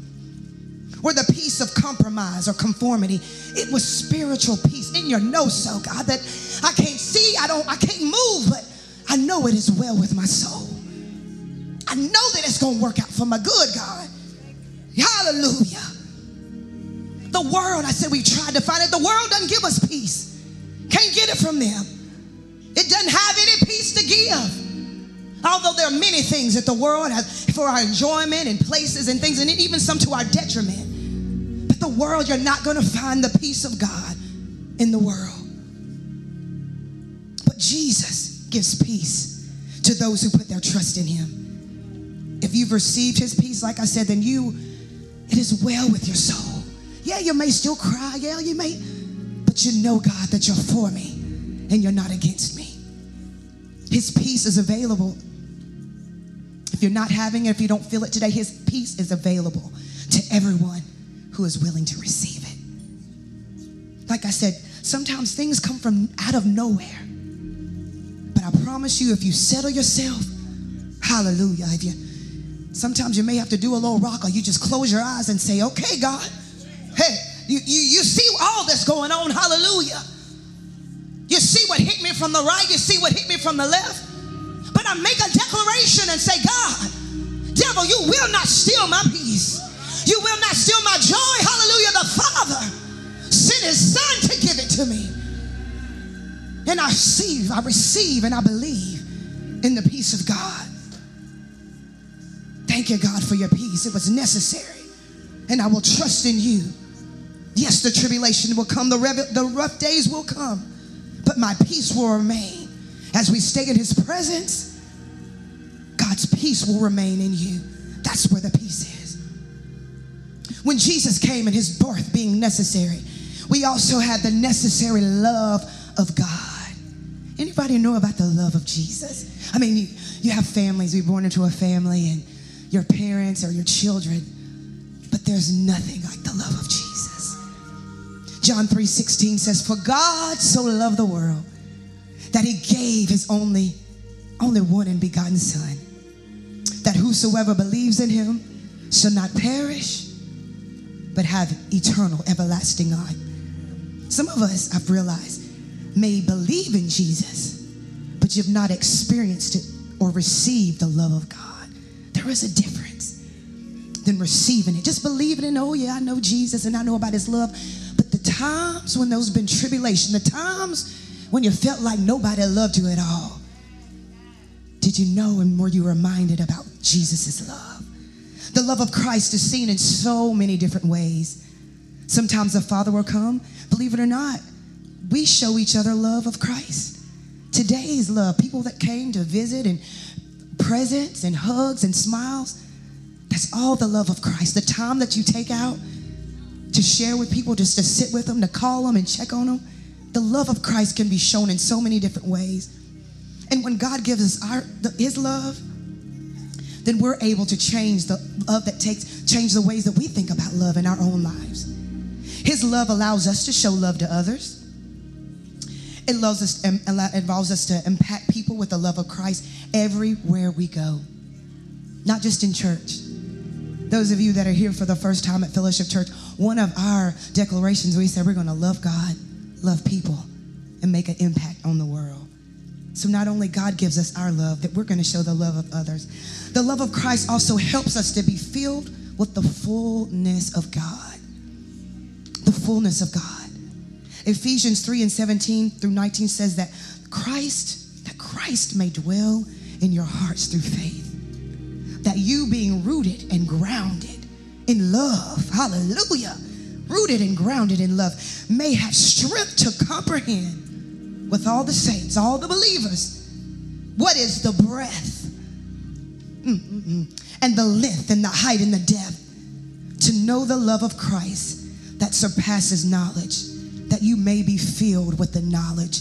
Or 1.04 1.14
the 1.14 1.30
peace 1.34 1.62
of 1.62 1.74
compromise 1.74 2.48
or 2.48 2.54
conformity. 2.54 3.20
It 3.56 3.72
was 3.72 3.84
spiritual 3.88 4.58
peace 4.70 4.98
in 4.98 5.10
your 5.10 5.20
know 5.20 5.48
so, 5.48 5.80
God, 5.80 6.06
that 6.08 6.20
I 6.64 6.72
can't 6.74 7.00
see, 7.00 7.36
I 7.40 7.48
don't, 7.48 7.68
I 7.68 7.76
can't 7.76 8.04
move, 8.04 8.50
but 8.50 8.66
I 9.10 9.18
know 9.18 9.48
it 9.48 9.54
is 9.54 9.72
well 9.72 9.98
with 9.98 10.14
my 10.14 10.26
soul. 10.26 10.63
I 11.94 11.96
know 11.96 12.26
that 12.34 12.42
it's 12.44 12.58
gonna 12.58 12.80
work 12.80 12.98
out 13.00 13.08
for 13.08 13.24
my 13.24 13.38
good, 13.38 13.70
God. 13.76 14.10
Hallelujah. 14.98 15.86
The 17.30 17.42
world, 17.54 17.86
I 17.86 17.92
said 17.92 18.12
we 18.12 18.24
tried 18.24 18.56
to 18.56 18.62
find 18.62 18.82
it. 18.82 18.90
The 18.90 18.98
world 18.98 19.30
doesn't 19.30 19.48
give 19.48 19.64
us 19.64 19.78
peace. 19.86 20.44
Can't 20.90 21.14
get 21.14 21.30
it 21.30 21.38
from 21.38 21.60
them. 21.60 21.86
It 22.76 22.90
doesn't 22.90 23.12
have 23.12 23.38
any 23.38 23.66
peace 23.68 23.94
to 23.94 24.08
give. 24.08 25.46
Although 25.46 25.74
there 25.74 25.86
are 25.86 25.92
many 25.92 26.24
things 26.24 26.56
that 26.56 26.66
the 26.66 26.74
world 26.74 27.12
has 27.12 27.46
for 27.54 27.68
our 27.68 27.84
enjoyment 27.84 28.48
and 28.48 28.60
places 28.60 29.08
and 29.08 29.22
things, 29.22 29.40
and 29.40 29.48
even 29.52 29.80
some 29.80 30.00
to 30.00 30.14
our 30.14 30.24
detriment. 30.24 31.68
But 31.68 31.80
the 31.80 31.90
world, 31.90 32.28
you're 32.28 32.40
not 32.40 32.64
going 32.64 32.78
to 32.78 32.82
find 32.82 33.24
the 33.24 33.38
peace 33.38 33.66
of 33.66 33.78
God 33.78 34.16
in 34.80 34.90
the 34.90 34.98
world. 34.98 35.46
But 37.46 37.60
Jesus 37.60 38.48
gives 38.50 38.82
peace 38.82 39.48
to 39.84 39.94
those 39.94 40.24
who 40.24 40.36
put 40.36 40.50
their 40.50 40.60
trust 40.60 40.98
in 40.98 41.06
Him. 41.06 41.44
If 42.44 42.54
you've 42.54 42.74
received 42.74 43.18
His 43.20 43.34
peace, 43.34 43.64
like 43.64 43.80
I 43.80 43.86
said, 43.86 44.08
then 44.08 44.22
you, 44.22 44.54
it 45.30 45.38
is 45.38 45.64
well 45.64 45.90
with 45.90 46.06
your 46.08 46.16
soul. 46.16 46.64
Yeah, 47.04 47.20
you 47.20 47.34
may 47.34 47.50
still 47.50 47.76
cry. 47.76 48.18
Yeah, 48.20 48.40
you 48.40 48.56
may, 48.56 48.80
but 49.46 49.64
you 49.66 49.82
know, 49.82 50.00
God, 50.00 50.28
that 50.30 50.48
you're 50.48 50.56
for 50.56 50.92
me 50.92 51.14
and 51.72 51.82
you're 51.82 51.94
not 51.94 52.12
against 52.12 52.58
me. 52.58 52.76
His 53.90 54.12
peace 54.12 54.46
is 54.46 54.58
available. 54.58 55.16
If 56.74 56.82
you're 56.82 56.92
not 56.92 57.12
having 57.12 57.46
it, 57.46 57.52
if 57.52 57.62
you 57.62 57.68
don't 57.68 57.86
feel 57.86 58.04
it 58.04 58.12
today, 58.12 58.30
His 58.30 58.62
peace 58.70 59.00
is 59.00 59.12
available 59.12 59.72
to 60.12 60.22
everyone 60.34 60.82
who 61.32 61.46
is 61.46 61.60
willing 61.60 61.86
to 61.86 61.98
receive 62.00 62.44
it. 62.44 64.10
Like 64.10 64.26
I 64.26 64.32
said, 64.32 64.54
sometimes 64.84 65.34
things 65.34 65.62
come 65.62 65.78
from 65.78 66.10
out 66.20 66.36
of 66.36 66.46
nowhere. 66.46 67.00
But 68.34 68.44
I 68.44 68.52
promise 68.66 69.02
you, 69.02 69.14
if 69.14 69.24
you 69.24 69.32
settle 69.32 69.70
yourself, 69.70 70.22
hallelujah, 71.02 71.66
if 71.70 71.84
you 71.84 72.03
sometimes 72.74 73.16
you 73.18 73.24
may 73.24 73.38
have 73.38 73.50
to 73.50 73.58
do 73.58 73.74
a 73.74 73.80
little 73.80 74.00
rock 74.00 74.26
or 74.26 74.30
you 74.30 74.42
just 74.42 74.62
close 74.62 74.92
your 74.92 75.02
eyes 75.02 75.30
and 75.30 75.40
say, 75.40 75.62
okay, 75.62 76.00
God, 76.02 76.28
hey, 76.98 77.16
you, 77.48 77.60
you, 77.64 77.82
you 77.82 78.02
see 78.04 78.28
all 78.42 78.66
that's 78.66 78.84
going 78.84 79.12
on, 79.12 79.30
hallelujah. 79.30 80.02
You 81.30 81.38
see 81.38 81.66
what 81.70 81.80
hit 81.80 82.02
me 82.04 82.12
from 82.14 82.34
the 82.34 82.42
right, 82.42 82.66
you 82.70 82.78
see 82.78 83.00
what 83.00 83.14
hit 83.14 83.30
me 83.30 83.38
from 83.38 83.58
the 83.58 83.66
left. 83.66 84.74
But 84.74 84.84
I 84.88 84.96
make 84.96 85.18
a 85.22 85.30
declaration 85.32 86.10
and 86.10 86.20
say, 86.20 86.42
God, 86.42 87.56
devil, 87.56 87.86
you 87.86 88.10
will 88.10 88.32
not 88.32 88.50
steal 88.50 88.88
my 88.88 89.02
peace. 89.06 89.62
You 90.06 90.20
will 90.20 90.40
not 90.42 90.52
steal 90.52 90.82
my 90.84 90.98
joy. 91.00 91.36
Hallelujah. 91.46 91.92
The 91.94 92.10
Father 92.20 92.62
sent 93.32 93.64
his 93.64 93.94
son 93.94 94.30
to 94.30 94.42
give 94.42 94.58
it 94.60 94.70
to 94.82 94.86
me. 94.86 95.10
And 96.68 96.80
I 96.80 96.88
receive, 96.88 97.52
I 97.52 97.62
receive, 97.62 98.24
and 98.24 98.34
I 98.34 98.42
believe 98.42 99.02
in 99.64 99.76
the 99.76 99.84
peace 99.84 100.20
of 100.20 100.28
God. 100.28 100.73
Thank 102.84 103.02
you, 103.02 103.10
God, 103.10 103.24
for 103.24 103.36
your 103.36 103.48
peace. 103.48 103.86
It 103.86 103.94
was 103.94 104.10
necessary. 104.10 104.86
And 105.48 105.62
I 105.62 105.68
will 105.68 105.80
trust 105.80 106.26
in 106.26 106.36
you. 106.38 106.64
Yes, 107.56 107.82
the 107.82 107.90
tribulation 107.90 108.58
will 108.58 108.66
come, 108.66 108.90
the, 108.90 108.98
rev- 108.98 109.34
the 109.34 109.46
rough 109.56 109.80
days 109.80 110.10
will 110.10 110.26
come, 110.26 110.62
but 111.26 111.38
my 111.38 111.56
peace 111.66 111.96
will 111.96 112.18
remain. 112.18 112.68
As 113.14 113.32
we 113.32 113.40
stay 113.40 113.70
in 113.70 113.78
his 113.78 113.94
presence, 113.94 114.82
God's 115.96 116.26
peace 116.26 116.68
will 116.68 116.82
remain 116.82 117.22
in 117.22 117.32
you. 117.34 117.62
That's 118.02 118.30
where 118.30 118.42
the 118.42 118.52
peace 118.52 118.82
is. 119.02 120.66
When 120.66 120.78
Jesus 120.78 121.20
came 121.20 121.48
and 121.48 121.56
his 121.56 121.80
birth 121.80 122.12
being 122.12 122.38
necessary, 122.38 123.00
we 123.50 123.64
also 123.64 124.00
had 124.00 124.20
the 124.24 124.32
necessary 124.32 125.00
love 125.00 125.62
of 125.98 126.14
God. 126.18 126.76
Anybody 127.40 127.78
know 127.78 127.96
about 127.96 128.18
the 128.18 128.26
love 128.26 128.56
of 128.56 128.66
Jesus? 128.66 129.54
I 129.54 129.60
mean, 129.60 129.78
you, 129.78 129.88
you 130.20 130.32
have 130.32 130.46
families, 130.46 130.94
We're 130.94 131.04
born 131.04 131.24
into 131.24 131.46
a 131.46 131.50
family, 131.50 132.10
and 132.10 132.24
your 132.74 132.84
parents 132.84 133.44
or 133.44 133.52
your 133.52 133.64
children, 133.64 134.20
but 135.12 135.24
there's 135.26 135.54
nothing 135.54 136.02
like 136.02 136.24
the 136.24 136.34
love 136.34 136.60
of 136.60 136.68
Jesus. 136.68 137.38
John 138.42 138.66
3:16 138.66 139.40
says, 139.40 139.66
For 139.66 139.76
God 139.76 140.40
so 140.40 140.64
loved 140.64 140.98
the 140.98 141.06
world 141.06 141.46
that 142.32 142.44
he 142.44 142.54
gave 142.54 143.10
his 143.10 143.30
only, 143.30 143.76
only 144.42 144.62
one 144.62 144.88
and 144.88 145.00
begotten 145.00 145.38
Son, 145.38 145.78
that 146.82 146.96
whosoever 146.96 147.54
believes 147.54 148.00
in 148.00 148.10
him 148.10 148.42
shall 148.92 149.12
not 149.12 149.30
perish, 149.36 150.06
but 151.14 151.26
have 151.26 151.56
eternal, 151.72 152.24
everlasting 152.28 152.90
life. 152.90 153.16
Some 154.10 154.28
of 154.30 154.42
us, 154.42 154.74
I've 154.74 154.90
realized, 154.90 155.42
may 155.96 156.22
believe 156.22 156.74
in 156.74 156.90
Jesus, 156.90 157.62
but 158.20 158.36
you've 158.36 158.50
not 158.50 158.72
experienced 158.72 159.56
it 159.56 159.66
or 160.00 160.10
received 160.10 160.80
the 160.80 160.88
love 160.88 161.12
of 161.14 161.30
God. 161.30 161.53
There 162.24 162.32
is 162.32 162.44
a 162.44 162.56
difference 162.56 163.20
than 164.06 164.18
receiving 164.18 164.78
it. 164.78 164.86
Just 164.86 165.04
believing 165.04 165.44
in, 165.44 165.58
oh 165.58 165.74
yeah, 165.74 165.96
I 165.96 166.00
know 166.00 166.22
Jesus 166.22 166.64
and 166.64 166.76
I 166.76 166.82
know 166.82 166.96
about 166.96 167.12
his 167.12 167.28
love. 167.28 167.52
But 167.98 168.12
the 168.12 168.18
times 168.20 168.98
when 168.98 169.10
there's 169.10 169.30
been 169.30 169.46
tribulation, 169.46 170.14
the 170.14 170.30
times 170.30 171.28
when 171.32 171.44
you 171.44 171.52
felt 171.52 171.82
like 171.82 172.00
nobody 172.00 172.44
loved 172.46 172.78
you 172.78 172.88
at 172.88 172.98
all, 172.98 173.42
did 174.80 174.98
you 174.98 175.14
know 175.14 175.42
and 175.42 175.60
were 175.60 175.68
you 175.68 175.86
reminded 175.86 176.40
about 176.40 176.66
Jesus' 176.82 177.46
love? 177.46 177.84
The 178.54 178.62
love 178.62 178.80
of 178.80 178.94
Christ 178.94 179.34
is 179.34 179.42
seen 179.42 179.68
in 179.68 179.78
so 179.78 180.34
many 180.34 180.56
different 180.56 180.88
ways. 180.88 181.46
Sometimes 182.08 182.54
the 182.54 182.62
Father 182.62 182.92
will 182.92 183.04
come, 183.04 183.42
believe 183.70 183.94
it 183.94 184.00
or 184.00 184.06
not, 184.06 184.40
we 185.10 185.26
show 185.26 185.58
each 185.58 185.76
other 185.76 185.94
love 185.94 186.26
of 186.26 186.40
Christ. 186.40 187.00
Today's 187.52 188.10
love, 188.10 188.38
people 188.38 188.62
that 188.64 188.80
came 188.80 189.12
to 189.12 189.20
visit 189.20 189.66
and 189.66 189.80
presents 190.64 191.24
and 191.24 191.36
hugs 191.36 191.84
and 191.84 191.96
smiles, 191.96 192.64
that's 193.30 193.54
all 193.54 193.76
the 193.76 193.88
love 193.88 194.10
of 194.10 194.22
Christ. 194.22 194.56
The 194.56 194.62
time 194.62 195.00
that 195.00 195.16
you 195.16 195.24
take 195.24 195.52
out 195.52 195.78
to 196.74 196.82
share 196.82 197.18
with 197.18 197.32
people, 197.32 197.56
just 197.56 197.78
to 197.78 197.84
sit 197.84 198.14
with 198.14 198.26
them, 198.26 198.42
to 198.42 198.48
call 198.48 198.86
them 198.86 198.96
and 198.96 199.08
check 199.08 199.34
on 199.34 199.48
them, 199.48 199.62
the 200.12 200.22
love 200.22 200.50
of 200.50 200.62
Christ 200.62 200.96
can 200.96 201.10
be 201.10 201.18
shown 201.18 201.50
in 201.50 201.58
so 201.58 201.82
many 201.82 202.00
different 202.00 202.28
ways. 202.28 202.80
And 203.52 203.64
when 203.64 203.78
God 203.78 204.04
gives 204.04 204.24
us 204.24 204.52
our, 204.52 204.62
the, 204.82 204.90
His 204.98 205.18
love, 205.18 205.60
then 206.86 207.00
we're 207.00 207.18
able 207.22 207.46
to 207.46 207.58
change 207.58 208.06
the 208.06 208.18
love 208.48 208.66
that 208.66 208.80
takes 208.80 209.24
change 209.26 209.54
the 209.54 209.62
ways 209.62 209.86
that 209.86 209.98
we 209.98 210.08
think 210.08 210.30
about 210.30 210.54
love 210.54 210.78
in 210.78 210.86
our 210.86 211.00
own 211.00 211.24
lives. 211.24 211.66
His 212.46 212.64
love 212.64 212.90
allows 212.90 213.28
us 213.28 213.46
to 213.46 213.54
show 213.54 213.72
love 213.72 213.98
to 214.00 214.14
others. 214.14 214.63
It 216.08 216.16
allows 216.16 216.42
us, 216.42 216.64
involves 216.66 217.52
us 217.52 217.66
to 217.68 217.82
impact 217.86 218.30
people 218.30 218.58
with 218.58 218.70
the 218.70 218.78
love 218.78 218.98
of 218.98 219.08
Christ 219.08 219.48
everywhere 219.74 220.52
we 220.52 220.68
go, 220.68 221.00
not 222.06 222.22
just 222.22 222.44
in 222.44 222.54
church. 222.54 223.00
Those 223.90 224.12
of 224.12 224.20
you 224.20 224.34
that 224.34 224.48
are 224.48 224.52
here 224.52 224.72
for 224.74 224.86
the 224.86 224.96
first 224.96 225.24
time 225.24 225.44
at 225.44 225.52
Fellowship 225.52 225.88
Church, 225.88 226.10
one 226.38 226.58
of 226.58 226.74
our 226.78 227.14
declarations 227.34 227.96
we 227.96 228.08
said 228.08 228.26
we're 228.26 228.34
going 228.34 228.48
to 228.48 228.54
love 228.54 228.82
God, 228.82 229.16
love 229.62 229.86
people, 229.86 230.18
and 230.82 230.92
make 230.92 231.08
an 231.08 231.16
impact 231.20 231.60
on 231.64 231.78
the 231.78 231.86
world. 231.86 232.28
So 232.96 233.08
not 233.08 233.28
only 233.28 233.48
God 233.48 233.78
gives 233.78 233.98
us 233.98 234.18
our 234.18 234.32
love, 234.32 234.62
that 234.62 234.74
we're 234.74 234.84
going 234.84 234.98
to 234.98 235.04
show 235.04 235.22
the 235.22 235.34
love 235.34 235.58
of 235.58 235.72
others. 235.74 236.52
The 236.54 236.62
love 236.62 236.82
of 236.82 236.92
Christ 236.92 237.30
also 237.30 237.56
helps 237.56 237.96
us 237.96 238.12
to 238.14 238.24
be 238.24 238.36
filled 238.36 238.90
with 239.18 239.34
the 239.34 239.42
fullness 239.42 240.56
of 240.58 240.70
God. 240.72 241.18
The 242.46 242.52
fullness 242.52 243.02
of 243.02 243.12
God. 243.12 243.43
Ephesians 244.26 244.86
3 244.86 245.02
and 245.02 245.12
17 245.12 245.70
through 245.72 245.92
19 245.92 246.28
says 246.28 246.56
that 246.56 246.72
Christ, 247.10 248.06
that 248.06 248.18
Christ 248.18 248.76
may 248.76 248.90
dwell 248.90 249.46
in 249.82 249.92
your 249.92 250.06
hearts 250.06 250.48
through 250.48 250.62
faith. 250.62 252.04
That 252.04 252.18
you 252.18 252.48
being 252.50 252.84
rooted 252.84 253.32
and 253.32 253.48
grounded 253.48 254.26
in 254.68 254.92
love, 254.92 255.50
hallelujah, 255.50 256.36
rooted 256.88 257.22
and 257.22 257.36
grounded 257.36 257.80
in 257.80 257.98
love, 257.98 258.14
may 258.50 258.74
have 258.74 258.96
strength 258.96 259.58
to 259.58 259.86
comprehend 259.86 261.30
with 261.32 261.48
all 261.48 261.64
the 261.64 261.74
saints, 261.74 262.18
all 262.18 262.38
the 262.38 262.48
believers, 262.48 263.30
what 263.98 264.16
is 264.16 264.42
the 264.42 264.64
breadth 264.64 265.24
Mm-mm-mm. 266.44 267.08
and 267.42 267.56
the 267.56 267.64
length 267.64 268.10
and 268.10 268.24
the 268.24 268.30
height 268.30 268.60
and 268.60 268.74
the 268.74 268.80
depth 268.80 269.20
to 270.02 270.14
know 270.14 270.46
the 270.46 270.58
love 270.58 270.84
of 270.84 270.98
Christ 270.98 272.00
that 272.00 272.14
surpasses 272.14 272.84
knowledge 272.90 273.53
that 273.94 274.02
you 274.02 274.18
may 274.18 274.42
be 274.42 274.58
filled 274.58 275.20
with 275.20 275.34
the 275.34 275.42
knowledge 275.44 276.00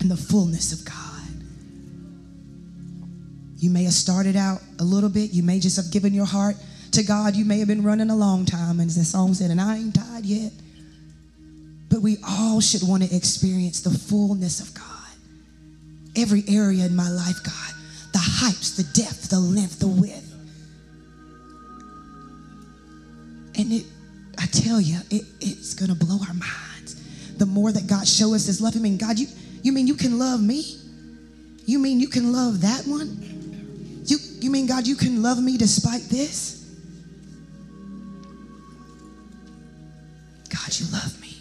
and 0.00 0.08
the 0.08 0.16
fullness 0.16 0.72
of 0.72 0.86
God. 0.86 0.94
You 3.58 3.68
may 3.68 3.82
have 3.82 3.92
started 3.92 4.36
out 4.36 4.60
a 4.78 4.84
little 4.84 5.10
bit, 5.10 5.32
you 5.32 5.42
may 5.42 5.58
just 5.58 5.76
have 5.76 5.90
given 5.90 6.14
your 6.14 6.24
heart 6.24 6.54
to 6.92 7.02
God. 7.02 7.34
You 7.34 7.44
may 7.44 7.58
have 7.58 7.66
been 7.66 7.82
running 7.82 8.10
a 8.10 8.14
long 8.14 8.44
time, 8.44 8.78
and 8.78 8.88
the 8.88 9.04
song 9.04 9.34
said, 9.34 9.50
and 9.50 9.60
I 9.60 9.78
ain't 9.78 9.94
died 9.94 10.24
yet. 10.24 10.52
But 11.90 12.00
we 12.00 12.18
all 12.24 12.60
should 12.60 12.86
want 12.86 13.02
to 13.02 13.16
experience 13.16 13.80
the 13.80 13.90
fullness 13.90 14.60
of 14.60 14.72
God. 14.72 14.84
Every 16.16 16.44
area 16.46 16.86
in 16.86 16.94
my 16.94 17.08
life, 17.08 17.42
God, 17.42 17.74
the 18.12 18.20
heights, 18.20 18.76
the 18.76 18.84
depth, 19.02 19.30
the 19.30 19.40
length, 19.40 19.80
the 19.80 19.88
width. 19.88 20.32
And 23.58 23.72
it, 23.72 23.84
I 24.38 24.46
tell 24.46 24.80
you, 24.80 25.00
it, 25.10 25.24
it's 25.40 25.74
going 25.74 25.90
to 25.90 25.96
blow 25.96 26.18
our 26.28 26.34
minds. 26.34 26.67
The 27.38 27.46
more 27.46 27.72
that 27.72 27.86
God 27.86 28.06
show 28.06 28.34
us 28.34 28.46
his 28.46 28.60
love, 28.60 28.76
I 28.76 28.80
mean, 28.80 28.98
God, 28.98 29.18
you, 29.18 29.26
you 29.62 29.72
mean 29.72 29.86
you 29.86 29.94
can 29.94 30.18
love 30.18 30.42
me? 30.42 30.76
You 31.66 31.78
mean 31.78 32.00
you 32.00 32.08
can 32.08 32.32
love 32.32 32.60
that 32.62 32.84
one? 32.86 34.02
You, 34.04 34.16
you 34.40 34.50
mean, 34.50 34.66
God, 34.66 34.86
you 34.86 34.96
can 34.96 35.22
love 35.22 35.42
me 35.42 35.56
despite 35.56 36.02
this? 36.02 36.64
God, 40.48 40.80
you 40.80 40.86
love 40.92 41.20
me. 41.20 41.36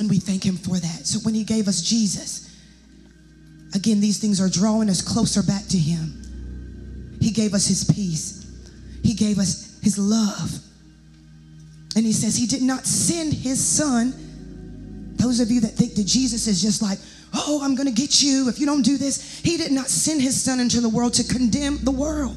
And 0.00 0.08
we 0.08 0.18
thank 0.18 0.44
him 0.44 0.56
for 0.56 0.76
that. 0.76 1.06
So 1.06 1.18
when 1.20 1.34
he 1.34 1.44
gave 1.44 1.68
us 1.68 1.82
Jesus, 1.82 2.56
again, 3.74 4.00
these 4.00 4.18
things 4.18 4.40
are 4.40 4.48
drawing 4.48 4.88
us 4.88 5.02
closer 5.02 5.42
back 5.42 5.66
to 5.68 5.78
him. 5.78 7.16
He 7.20 7.30
gave 7.30 7.54
us 7.54 7.66
his 7.66 7.84
peace. 7.84 8.46
He 9.02 9.14
gave 9.14 9.38
us 9.38 9.78
his 9.82 9.98
love. 9.98 10.60
And 11.96 12.06
he 12.06 12.12
says 12.12 12.36
he 12.36 12.46
did 12.46 12.62
not 12.62 12.86
send 12.86 13.32
his 13.32 13.64
son. 13.64 14.14
Those 15.18 15.40
of 15.40 15.50
you 15.50 15.60
that 15.62 15.72
think 15.72 15.94
that 15.94 16.06
Jesus 16.06 16.46
is 16.46 16.62
just 16.62 16.80
like, 16.80 16.98
oh, 17.34 17.60
I'm 17.62 17.74
going 17.74 17.88
to 17.88 17.94
get 17.94 18.22
you 18.22 18.48
if 18.48 18.58
you 18.58 18.66
don't 18.66 18.82
do 18.82 18.96
this. 18.96 19.40
He 19.40 19.56
did 19.56 19.72
not 19.72 19.88
send 19.88 20.22
his 20.22 20.40
son 20.40 20.60
into 20.60 20.80
the 20.80 20.88
world 20.88 21.14
to 21.14 21.24
condemn 21.24 21.78
the 21.84 21.90
world. 21.90 22.36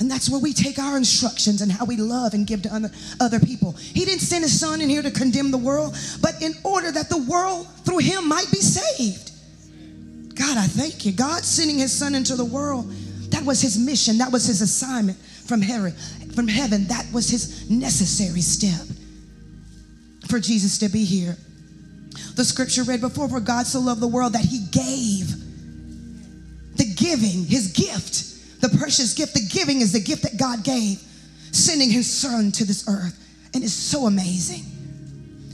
And 0.00 0.08
that's 0.08 0.30
where 0.30 0.40
we 0.40 0.52
take 0.52 0.78
our 0.78 0.96
instructions 0.96 1.60
and 1.60 1.72
how 1.72 1.84
we 1.84 1.96
love 1.96 2.32
and 2.32 2.46
give 2.46 2.62
to 2.62 2.90
other, 3.20 3.40
people. 3.40 3.72
He 3.72 4.04
didn't 4.04 4.20
send 4.20 4.44
his 4.44 4.58
son 4.58 4.80
in 4.80 4.88
here 4.88 5.02
to 5.02 5.10
condemn 5.10 5.50
the 5.50 5.58
world, 5.58 5.96
but 6.22 6.40
in 6.40 6.54
order 6.62 6.92
that 6.92 7.08
the 7.08 7.18
world 7.28 7.66
through 7.84 7.98
him 7.98 8.28
might 8.28 8.46
be 8.52 8.60
saved. 8.60 9.32
God, 10.36 10.56
I 10.56 10.68
thank 10.68 11.04
you. 11.04 11.10
God 11.10 11.42
sending 11.42 11.78
his 11.78 11.92
son 11.92 12.14
into 12.14 12.36
the 12.36 12.44
world, 12.44 12.88
that 13.30 13.42
was 13.42 13.60
his 13.60 13.76
mission, 13.76 14.18
that 14.18 14.30
was 14.30 14.46
his 14.46 14.60
assignment 14.60 15.18
from 15.18 15.60
heaven. 15.60 15.92
From 16.36 16.46
heaven, 16.46 16.86
that 16.86 17.04
was 17.12 17.28
his 17.28 17.68
necessary 17.68 18.40
step 18.40 18.86
for 20.28 20.38
Jesus 20.38 20.78
to 20.78 20.88
be 20.88 21.04
here. 21.04 21.36
The 22.34 22.44
scripture 22.44 22.82
read 22.84 23.00
before, 23.00 23.28
for 23.28 23.40
God 23.40 23.66
so 23.66 23.80
loved 23.80 24.00
the 24.00 24.08
world 24.08 24.34
that 24.34 24.44
he 24.44 24.66
gave 24.70 25.28
the 26.76 26.94
giving, 26.94 27.44
his 27.44 27.72
gift, 27.72 28.60
the 28.60 28.68
precious 28.78 29.12
gift. 29.14 29.34
The 29.34 29.46
giving 29.50 29.80
is 29.80 29.92
the 29.92 30.00
gift 30.00 30.22
that 30.22 30.38
God 30.38 30.64
gave, 30.64 30.98
sending 31.52 31.90
his 31.90 32.10
son 32.10 32.52
to 32.52 32.64
this 32.64 32.88
earth. 32.88 33.18
And 33.52 33.64
it's 33.64 33.72
so 33.72 34.06
amazing. 34.06 34.64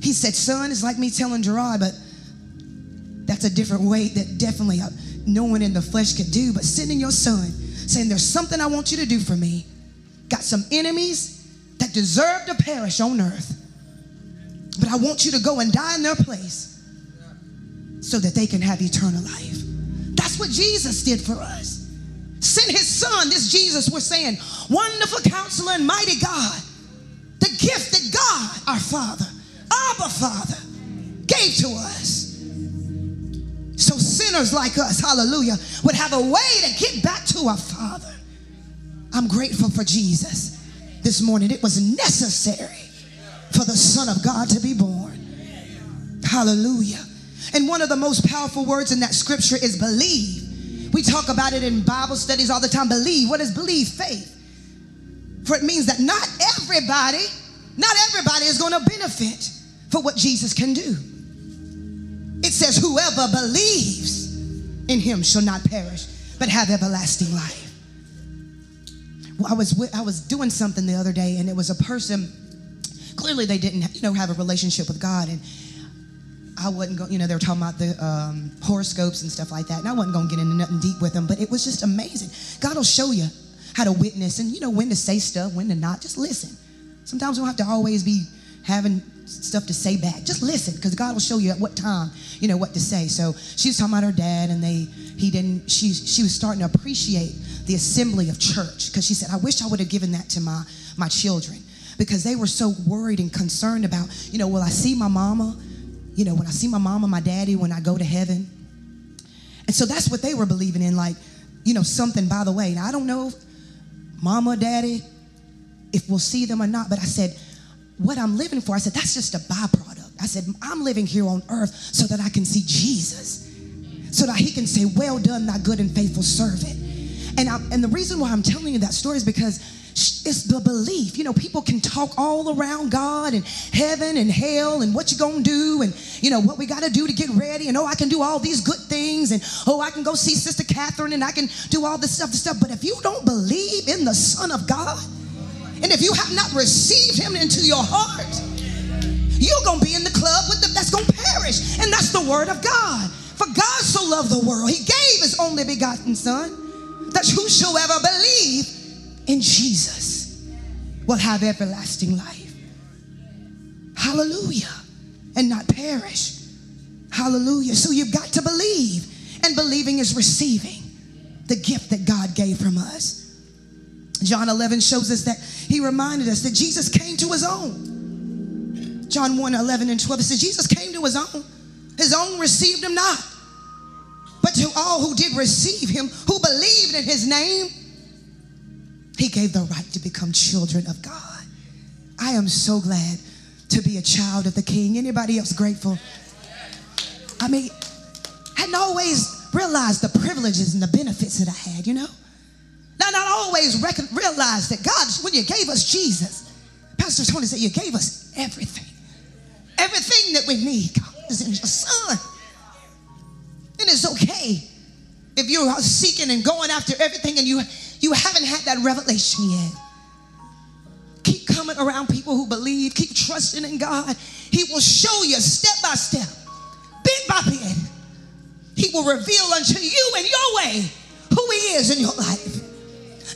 He 0.02 0.12
said, 0.12 0.34
Son 0.34 0.70
is 0.70 0.84
like 0.84 0.98
me 0.98 1.10
telling 1.10 1.42
Gerard, 1.42 1.80
but 1.80 1.98
that's 3.26 3.44
a 3.44 3.54
different 3.54 3.84
way 3.84 4.08
that 4.08 4.36
definitely 4.36 4.80
uh, 4.80 4.90
no 5.26 5.44
one 5.44 5.62
in 5.62 5.72
the 5.72 5.80
flesh 5.80 6.12
could 6.12 6.30
do. 6.30 6.52
But 6.52 6.64
sending 6.64 7.00
your 7.00 7.10
son, 7.10 7.48
saying, 7.48 8.10
There's 8.10 8.26
something 8.26 8.60
I 8.60 8.66
want 8.66 8.90
you 8.90 8.98
to 8.98 9.06
do 9.06 9.18
for 9.18 9.34
me. 9.34 9.64
Got 10.28 10.42
some 10.42 10.64
enemies 10.70 11.74
that 11.78 11.94
deserve 11.94 12.46
to 12.46 12.54
perish 12.62 13.00
on 13.00 13.20
earth. 13.20 13.63
But 14.80 14.88
I 14.88 14.96
want 14.96 15.24
you 15.24 15.30
to 15.32 15.38
go 15.38 15.60
and 15.60 15.72
die 15.72 15.94
in 15.94 16.02
their 16.02 16.16
place 16.16 16.82
so 18.00 18.18
that 18.18 18.34
they 18.34 18.46
can 18.46 18.60
have 18.60 18.82
eternal 18.82 19.22
life. 19.22 19.56
That's 20.14 20.38
what 20.38 20.50
Jesus 20.50 21.02
did 21.02 21.20
for 21.20 21.34
us. 21.34 21.88
Sent 22.40 22.70
his 22.70 22.86
son, 22.86 23.30
this 23.30 23.50
Jesus 23.50 23.88
we're 23.90 24.00
saying, 24.00 24.36
wonderful 24.68 25.20
counselor 25.20 25.72
and 25.72 25.86
mighty 25.86 26.18
God. 26.20 26.60
The 27.40 27.48
gift 27.48 27.92
that 27.92 28.10
God, 28.12 28.74
our 28.74 28.80
Father, 28.80 29.24
Abba 29.72 30.08
Father, 30.08 30.56
gave 31.26 31.56
to 31.56 31.68
us. 31.68 32.42
So 33.76 33.96
sinners 33.96 34.52
like 34.52 34.76
us, 34.78 35.00
hallelujah, 35.00 35.56
would 35.84 35.94
have 35.94 36.12
a 36.12 36.20
way 36.20 36.60
to 36.62 36.78
get 36.78 37.02
back 37.02 37.24
to 37.26 37.48
our 37.48 37.56
Father. 37.56 38.14
I'm 39.12 39.28
grateful 39.28 39.70
for 39.70 39.84
Jesus 39.84 40.60
this 41.02 41.22
morning. 41.22 41.50
It 41.50 41.62
was 41.62 41.80
necessary 41.80 42.83
for 43.54 43.64
the 43.64 43.76
Son 43.76 44.08
of 44.08 44.22
God 44.22 44.48
to 44.50 44.60
be 44.60 44.74
born. 44.74 45.12
Hallelujah. 46.24 47.04
And 47.54 47.68
one 47.68 47.82
of 47.82 47.88
the 47.88 47.96
most 47.96 48.26
powerful 48.26 48.64
words 48.64 48.90
in 48.90 49.00
that 49.00 49.14
scripture 49.14 49.56
is 49.56 49.78
believe. 49.78 50.92
We 50.92 51.02
talk 51.02 51.28
about 51.28 51.52
it 51.52 51.62
in 51.62 51.82
Bible 51.82 52.16
studies 52.16 52.50
all 52.50 52.60
the 52.60 52.68
time. 52.68 52.88
Believe. 52.88 53.28
What 53.28 53.40
is 53.40 53.52
believe? 53.52 53.88
Faith. 53.88 54.30
For 55.44 55.56
it 55.56 55.62
means 55.62 55.86
that 55.86 56.00
not 56.00 56.26
everybody, 56.56 57.24
not 57.76 57.94
everybody 58.08 58.46
is 58.46 58.58
going 58.58 58.72
to 58.72 58.84
benefit 58.88 59.50
for 59.90 60.02
what 60.02 60.16
Jesus 60.16 60.54
can 60.54 60.72
do. 60.72 60.96
It 62.46 62.52
says, 62.52 62.76
whoever 62.76 63.30
believes 63.30 64.34
in 64.88 65.00
him 65.00 65.22
shall 65.22 65.42
not 65.42 65.64
perish, 65.64 66.06
but 66.38 66.48
have 66.48 66.70
everlasting 66.70 67.32
life. 67.34 67.72
Well, 69.38 69.52
I 69.52 69.54
was 69.54 69.90
I 69.94 70.02
was 70.02 70.20
doing 70.20 70.50
something 70.50 70.86
the 70.86 70.94
other 70.94 71.12
day, 71.12 71.38
and 71.38 71.48
it 71.48 71.56
was 71.56 71.70
a 71.70 71.74
person. 71.82 72.30
Clearly, 73.16 73.46
they 73.46 73.58
didn't, 73.58 73.94
you 73.94 74.02
know, 74.02 74.12
have 74.12 74.30
a 74.30 74.34
relationship 74.34 74.88
with 74.88 75.00
God, 75.00 75.28
and 75.28 75.40
I 76.62 76.68
wasn't 76.68 76.98
going. 76.98 77.12
You 77.12 77.18
know, 77.18 77.26
they 77.26 77.34
were 77.34 77.40
talking 77.40 77.62
about 77.62 77.78
the 77.78 77.96
um, 78.04 78.50
horoscopes 78.62 79.22
and 79.22 79.30
stuff 79.30 79.50
like 79.50 79.66
that, 79.68 79.80
and 79.80 79.88
I 79.88 79.92
wasn't 79.92 80.14
going 80.14 80.28
to 80.28 80.34
get 80.34 80.42
into 80.42 80.54
nothing 80.54 80.80
deep 80.80 81.00
with 81.00 81.12
them. 81.12 81.26
But 81.26 81.40
it 81.40 81.50
was 81.50 81.64
just 81.64 81.82
amazing. 81.82 82.30
God 82.60 82.76
will 82.76 82.84
show 82.84 83.10
you 83.12 83.26
how 83.74 83.84
to 83.84 83.92
witness, 83.92 84.38
and 84.38 84.50
you 84.50 84.60
know 84.60 84.70
when 84.70 84.88
to 84.88 84.96
say 84.96 85.18
stuff, 85.18 85.52
when 85.52 85.68
to 85.68 85.74
not. 85.74 86.00
Just 86.00 86.18
listen. 86.18 86.56
Sometimes 87.04 87.38
we 87.38 87.40
don't 87.40 87.48
have 87.48 87.66
to 87.66 87.70
always 87.70 88.02
be 88.02 88.24
having 88.64 89.02
stuff 89.26 89.66
to 89.66 89.74
say 89.74 89.96
back. 89.96 90.24
Just 90.24 90.42
listen, 90.42 90.74
because 90.74 90.94
God 90.94 91.12
will 91.12 91.20
show 91.20 91.38
you 91.38 91.50
at 91.50 91.58
what 91.58 91.76
time, 91.76 92.10
you 92.40 92.48
know, 92.48 92.56
what 92.56 92.74
to 92.74 92.80
say. 92.80 93.08
So 93.08 93.32
she 93.56 93.68
was 93.68 93.76
talking 93.76 93.94
about 93.94 94.04
her 94.04 94.12
dad, 94.12 94.50
and 94.50 94.62
they, 94.62 94.86
he 95.16 95.30
didn't. 95.30 95.70
She, 95.70 95.92
she 95.92 96.22
was 96.22 96.34
starting 96.34 96.60
to 96.60 96.66
appreciate 96.66 97.34
the 97.66 97.74
assembly 97.74 98.28
of 98.28 98.38
church 98.38 98.90
because 98.90 99.06
she 99.06 99.14
said, 99.14 99.30
I 99.32 99.36
wish 99.36 99.62
I 99.62 99.66
would 99.66 99.80
have 99.80 99.88
given 99.88 100.12
that 100.12 100.28
to 100.30 100.40
my, 100.40 100.64
my 100.96 101.08
children. 101.08 101.58
Because 101.98 102.24
they 102.24 102.36
were 102.36 102.46
so 102.46 102.72
worried 102.86 103.20
and 103.20 103.32
concerned 103.32 103.84
about, 103.84 104.08
you 104.30 104.38
know, 104.38 104.48
will 104.48 104.62
I 104.62 104.68
see 104.68 104.94
my 104.94 105.08
mama? 105.08 105.56
You 106.14 106.24
know, 106.24 106.34
when 106.34 106.46
I 106.46 106.50
see 106.50 106.68
my 106.68 106.78
mama, 106.78 107.08
my 107.08 107.20
daddy, 107.20 107.56
when 107.56 107.72
I 107.72 107.80
go 107.80 107.98
to 107.98 108.04
heaven. 108.04 108.48
And 109.66 109.74
so 109.74 109.86
that's 109.86 110.10
what 110.10 110.22
they 110.22 110.34
were 110.34 110.46
believing 110.46 110.82
in, 110.82 110.96
like, 110.96 111.16
you 111.64 111.74
know, 111.74 111.82
something 111.82 112.28
by 112.28 112.44
the 112.44 112.52
way. 112.52 112.74
Now, 112.74 112.86
I 112.86 112.92
don't 112.92 113.06
know, 113.06 113.28
if 113.28 113.34
mama, 114.22 114.56
daddy, 114.56 115.02
if 115.92 116.08
we'll 116.08 116.18
see 116.18 116.44
them 116.44 116.60
or 116.60 116.66
not, 116.66 116.88
but 116.90 116.98
I 116.98 117.04
said, 117.04 117.36
what 117.98 118.18
I'm 118.18 118.36
living 118.36 118.60
for, 118.60 118.74
I 118.74 118.78
said, 118.78 118.92
that's 118.92 119.14
just 119.14 119.34
a 119.34 119.38
byproduct. 119.38 120.20
I 120.20 120.26
said, 120.26 120.44
I'm 120.62 120.82
living 120.82 121.06
here 121.06 121.26
on 121.26 121.42
earth 121.48 121.74
so 121.74 122.06
that 122.06 122.20
I 122.20 122.28
can 122.28 122.44
see 122.44 122.62
Jesus, 122.66 123.50
so 124.10 124.26
that 124.26 124.36
he 124.36 124.50
can 124.52 124.66
say, 124.66 124.84
well 124.96 125.18
done, 125.18 125.46
thy 125.46 125.58
good 125.58 125.80
and 125.80 125.90
faithful 125.90 126.22
servant. 126.22 126.74
And, 127.38 127.48
I, 127.48 127.56
and 127.72 127.82
the 127.82 127.88
reason 127.88 128.20
why 128.20 128.30
I'm 128.30 128.42
telling 128.42 128.72
you 128.72 128.78
that 128.80 128.94
story 128.94 129.16
is 129.16 129.24
because 129.24 129.60
it's 129.94 130.42
the 130.42 130.58
belief. 130.58 131.16
You 131.16 131.22
know, 131.22 131.32
people 131.32 131.62
can 131.62 131.80
talk 131.80 132.18
all 132.18 132.58
around 132.58 132.90
God 132.90 133.32
and 133.32 133.46
heaven 133.72 134.16
and 134.16 134.30
hell 134.30 134.82
and 134.82 134.92
what 134.92 135.12
you 135.12 135.18
gonna 135.18 135.40
do 135.40 135.82
and 135.82 135.94
you 136.20 136.30
know 136.30 136.40
what 136.40 136.58
we 136.58 136.66
gotta 136.66 136.90
do 136.90 137.06
to 137.06 137.12
get 137.12 137.30
ready 137.30 137.68
and 137.68 137.76
oh 137.76 137.86
I 137.86 137.94
can 137.94 138.08
do 138.08 138.20
all 138.20 138.40
these 138.40 138.60
good 138.60 138.80
things 138.88 139.30
and 139.30 139.40
oh 139.68 139.80
I 139.80 139.90
can 139.90 140.02
go 140.02 140.14
see 140.14 140.34
Sister 140.34 140.64
Catherine 140.64 141.12
and 141.12 141.22
I 141.22 141.30
can 141.30 141.48
do 141.70 141.86
all 141.86 141.96
this 141.96 142.16
stuff, 142.16 142.30
this 142.30 142.40
stuff. 142.40 142.56
But 142.60 142.70
if 142.70 142.82
you 142.82 142.96
don't 143.02 143.24
believe 143.24 143.88
in 143.88 144.04
the 144.04 144.14
Son 144.14 144.50
of 144.50 144.66
God, 144.66 144.98
and 145.82 145.92
if 145.92 146.02
you 146.02 146.12
have 146.12 146.34
not 146.34 146.52
received 146.54 147.18
him 147.18 147.36
into 147.36 147.60
your 147.60 147.82
heart, 147.84 148.34
you're 149.38 149.62
gonna 149.64 149.84
be 149.84 149.94
in 149.94 150.02
the 150.02 150.10
club 150.10 150.44
with 150.48 150.60
them 150.60 150.74
that's 150.74 150.90
gonna 150.90 151.06
perish. 151.06 151.78
And 151.78 151.92
that's 151.92 152.10
the 152.10 152.22
word 152.22 152.48
of 152.48 152.62
God. 152.62 153.10
For 153.38 153.46
God 153.46 153.80
so 153.82 154.02
loved 154.02 154.30
the 154.30 154.42
world, 154.44 154.70
he 154.70 154.82
gave 154.82 155.22
his 155.22 155.36
only 155.38 155.62
begotten 155.62 156.16
son 156.16 156.50
that 157.12 157.26
whosoever 157.28 157.94
believe 158.02 158.73
in 159.26 159.40
Jesus 159.40 160.46
will 161.06 161.16
have 161.16 161.42
everlasting 161.42 162.16
life. 162.16 162.54
Hallelujah. 163.96 164.68
And 165.36 165.48
not 165.48 165.66
perish. 165.68 166.40
Hallelujah. 167.10 167.74
So 167.74 167.90
you've 167.90 168.12
got 168.12 168.26
to 168.34 168.42
believe. 168.42 169.10
And 169.44 169.54
believing 169.54 169.98
is 169.98 170.16
receiving 170.16 170.82
the 171.46 171.56
gift 171.56 171.90
that 171.90 172.06
God 172.06 172.34
gave 172.34 172.58
from 172.58 172.78
us. 172.78 173.38
John 174.22 174.48
11 174.48 174.80
shows 174.80 175.10
us 175.10 175.24
that 175.24 175.38
he 175.38 175.80
reminded 175.80 176.28
us 176.28 176.42
that 176.42 176.54
Jesus 176.54 176.88
came 176.88 177.16
to 177.18 177.28
his 177.28 177.44
own. 177.44 179.04
John 179.08 179.36
1 179.36 179.54
11 179.54 179.90
and 179.90 180.00
12 180.00 180.20
it 180.20 180.22
says, 180.24 180.40
Jesus 180.40 180.66
came 180.66 180.92
to 180.94 181.02
his 181.04 181.16
own. 181.16 181.44
His 181.98 182.14
own 182.14 182.40
received 182.40 182.82
him 182.82 182.94
not. 182.94 183.18
But 184.42 184.54
to 184.54 184.70
all 184.76 185.00
who 185.00 185.14
did 185.14 185.36
receive 185.36 185.88
him, 185.88 186.08
who 186.08 186.38
believed 186.40 186.94
in 186.94 187.04
his 187.04 187.26
name, 187.28 187.68
he 189.18 189.28
gave 189.28 189.52
the 189.52 189.66
right 189.70 189.86
to 189.92 189.98
become 190.00 190.32
children 190.32 190.86
of 190.86 191.00
God. 191.02 191.44
I 192.18 192.32
am 192.32 192.48
so 192.48 192.80
glad 192.80 193.18
to 193.70 193.82
be 193.82 193.98
a 193.98 194.02
child 194.02 194.46
of 194.46 194.54
the 194.54 194.62
King. 194.62 194.98
Anybody 194.98 195.38
else 195.38 195.52
grateful? 195.52 195.98
I 197.40 197.48
mean, 197.48 197.70
I 198.56 198.60
hadn't 198.60 198.74
always 198.74 199.48
realized 199.52 200.02
the 200.02 200.18
privileges 200.18 200.74
and 200.74 200.82
the 200.82 200.88
benefits 200.88 201.38
that 201.38 201.48
I 201.48 201.70
had, 201.70 201.86
you 201.86 201.94
know? 201.94 202.06
Now, 202.98 203.10
not 203.10 203.26
always 203.26 203.82
reckon, 203.82 204.06
realize 204.12 204.68
that 204.68 204.82
God, 204.82 205.08
when 205.22 205.34
you 205.34 205.44
gave 205.44 205.68
us 205.68 205.90
Jesus, 205.90 206.52
Pastor 206.98 207.30
Tony 207.30 207.46
said, 207.46 207.58
you 207.58 207.70
gave 207.70 207.94
us 207.94 208.32
everything. 208.36 208.86
Everything 209.78 210.34
that 210.34 210.44
we 210.46 210.64
need, 210.64 210.90
God, 210.94 211.14
is 211.30 211.40
in 211.42 211.48
your 211.48 211.66
Son. 211.66 212.18
And 213.80 213.88
it's 213.88 214.10
okay 214.12 214.62
if 215.36 215.50
you're 215.50 215.70
seeking 215.80 216.30
and 216.30 216.44
going 216.44 216.70
after 216.70 216.94
everything 217.02 217.38
and 217.38 217.46
you, 217.46 217.60
you 218.04 218.12
haven't 218.12 218.44
had 218.44 218.60
that 218.68 218.84
revelation 218.84 219.48
yet. 219.48 219.72
Keep 221.22 221.48
coming 221.48 221.78
around 221.78 222.08
people 222.10 222.36
who 222.36 222.46
believe, 222.46 222.94
keep 222.94 223.14
trusting 223.14 223.64
in 223.64 223.78
God. 223.78 224.14
He 224.50 224.64
will 224.70 224.80
show 224.80 225.22
you 225.22 225.40
step 225.40 225.82
by 225.82 225.94
step, 225.96 226.28
bit 227.02 227.26
by 227.26 227.40
bit. 227.48 227.76
He 228.76 228.90
will 228.92 229.06
reveal 229.06 229.46
unto 229.56 229.80
you 229.80 230.12
in 230.18 230.26
your 230.26 230.56
way 230.56 230.84
who 231.30 231.50
He 231.50 231.80
is 231.80 231.96
in 231.96 231.98
your 231.98 232.12
life. 232.12 232.60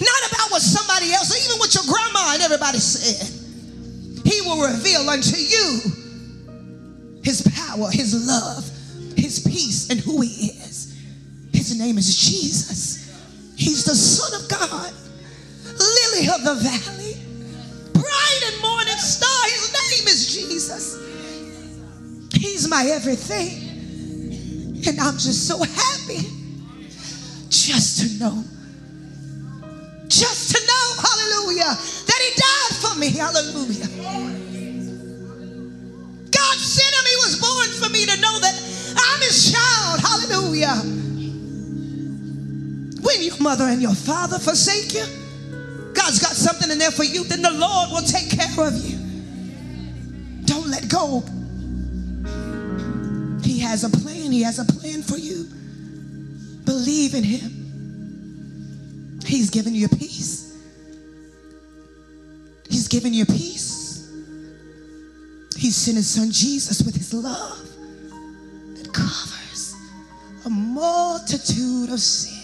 Not 0.02 0.32
about 0.32 0.50
what 0.50 0.60
somebody 0.60 1.14
else, 1.14 1.32
or 1.32 1.38
even 1.48 1.58
what 1.58 1.74
your 1.74 1.84
grandma 1.84 2.34
and 2.34 2.42
everybody 2.42 2.78
said. 2.78 3.24
He 4.22 4.42
will 4.42 4.60
reveal 4.60 5.08
unto 5.08 5.38
you 5.38 5.80
His 7.24 7.40
power, 7.56 7.88
His 7.90 8.26
love, 8.28 8.68
His 9.16 9.40
peace, 9.40 9.88
and 9.88 9.98
who 9.98 10.20
He 10.20 10.48
is. 10.48 10.94
His 11.54 11.78
name 11.78 11.96
is 11.96 12.14
Jesus. 12.14 13.07
He's 13.58 13.82
the 13.82 13.94
Son 13.96 14.40
of 14.40 14.48
God, 14.48 14.92
Lily 15.66 16.28
of 16.28 16.44
the 16.44 16.54
Valley, 16.54 17.16
bright 17.92 18.42
and 18.46 18.62
morning 18.62 18.94
star. 18.98 19.44
His 19.46 19.72
name 19.74 20.06
is 20.06 20.32
Jesus. 20.32 20.96
He's 22.32 22.68
my 22.68 22.86
everything. 22.86 23.66
And 24.86 25.00
I'm 25.00 25.18
just 25.18 25.48
so 25.48 25.58
happy 25.58 26.22
just 27.50 27.98
to 27.98 28.18
know, 28.20 28.44
just 30.06 30.54
to 30.54 30.60
know, 30.64 30.94
hallelujah, 31.02 31.74
that 32.06 32.20
He 32.22 32.30
died 32.38 32.74
for 32.78 32.94
me, 32.96 33.10
hallelujah. 33.10 33.88
God 36.30 36.56
sent 36.58 36.94
Him, 36.94 37.06
He 37.10 37.16
was 37.26 37.40
born 37.40 37.68
for 37.82 37.90
me 37.92 38.06
to 38.06 38.20
know 38.20 38.38
that 38.38 38.54
I'm 38.96 39.20
His 39.20 39.52
child, 39.52 39.98
hallelujah. 39.98 41.07
When 43.08 43.22
your 43.22 43.38
mother 43.40 43.64
and 43.64 43.80
your 43.80 43.94
father 43.94 44.38
forsake 44.38 44.92
you, 44.92 45.06
God's 45.94 46.18
got 46.18 46.32
something 46.32 46.70
in 46.70 46.78
there 46.78 46.90
for 46.90 47.04
you, 47.04 47.24
then 47.24 47.40
the 47.40 47.50
Lord 47.50 47.88
will 47.90 48.02
take 48.02 48.28
care 48.28 48.66
of 48.66 48.74
you. 48.84 48.98
Don't 50.44 50.68
let 50.68 50.90
go. 50.90 51.24
He 53.42 53.60
has 53.60 53.84
a 53.84 53.88
plan. 53.88 54.30
He 54.30 54.42
has 54.42 54.58
a 54.58 54.64
plan 54.66 55.02
for 55.02 55.16
you. 55.16 55.46
Believe 56.66 57.14
in 57.14 57.24
Him. 57.24 59.20
He's 59.24 59.48
given 59.48 59.74
you 59.74 59.88
peace. 59.88 60.54
He's 62.68 62.88
given 62.88 63.14
you 63.14 63.24
peace. 63.24 64.12
He 65.56 65.70
sent 65.70 65.96
His 65.96 66.08
Son 66.08 66.30
Jesus 66.30 66.82
with 66.82 66.94
His 66.94 67.14
love 67.14 67.66
that 68.76 68.92
covers 68.92 69.74
a 70.44 70.50
multitude 70.50 71.90
of 71.90 72.00
sin. 72.00 72.37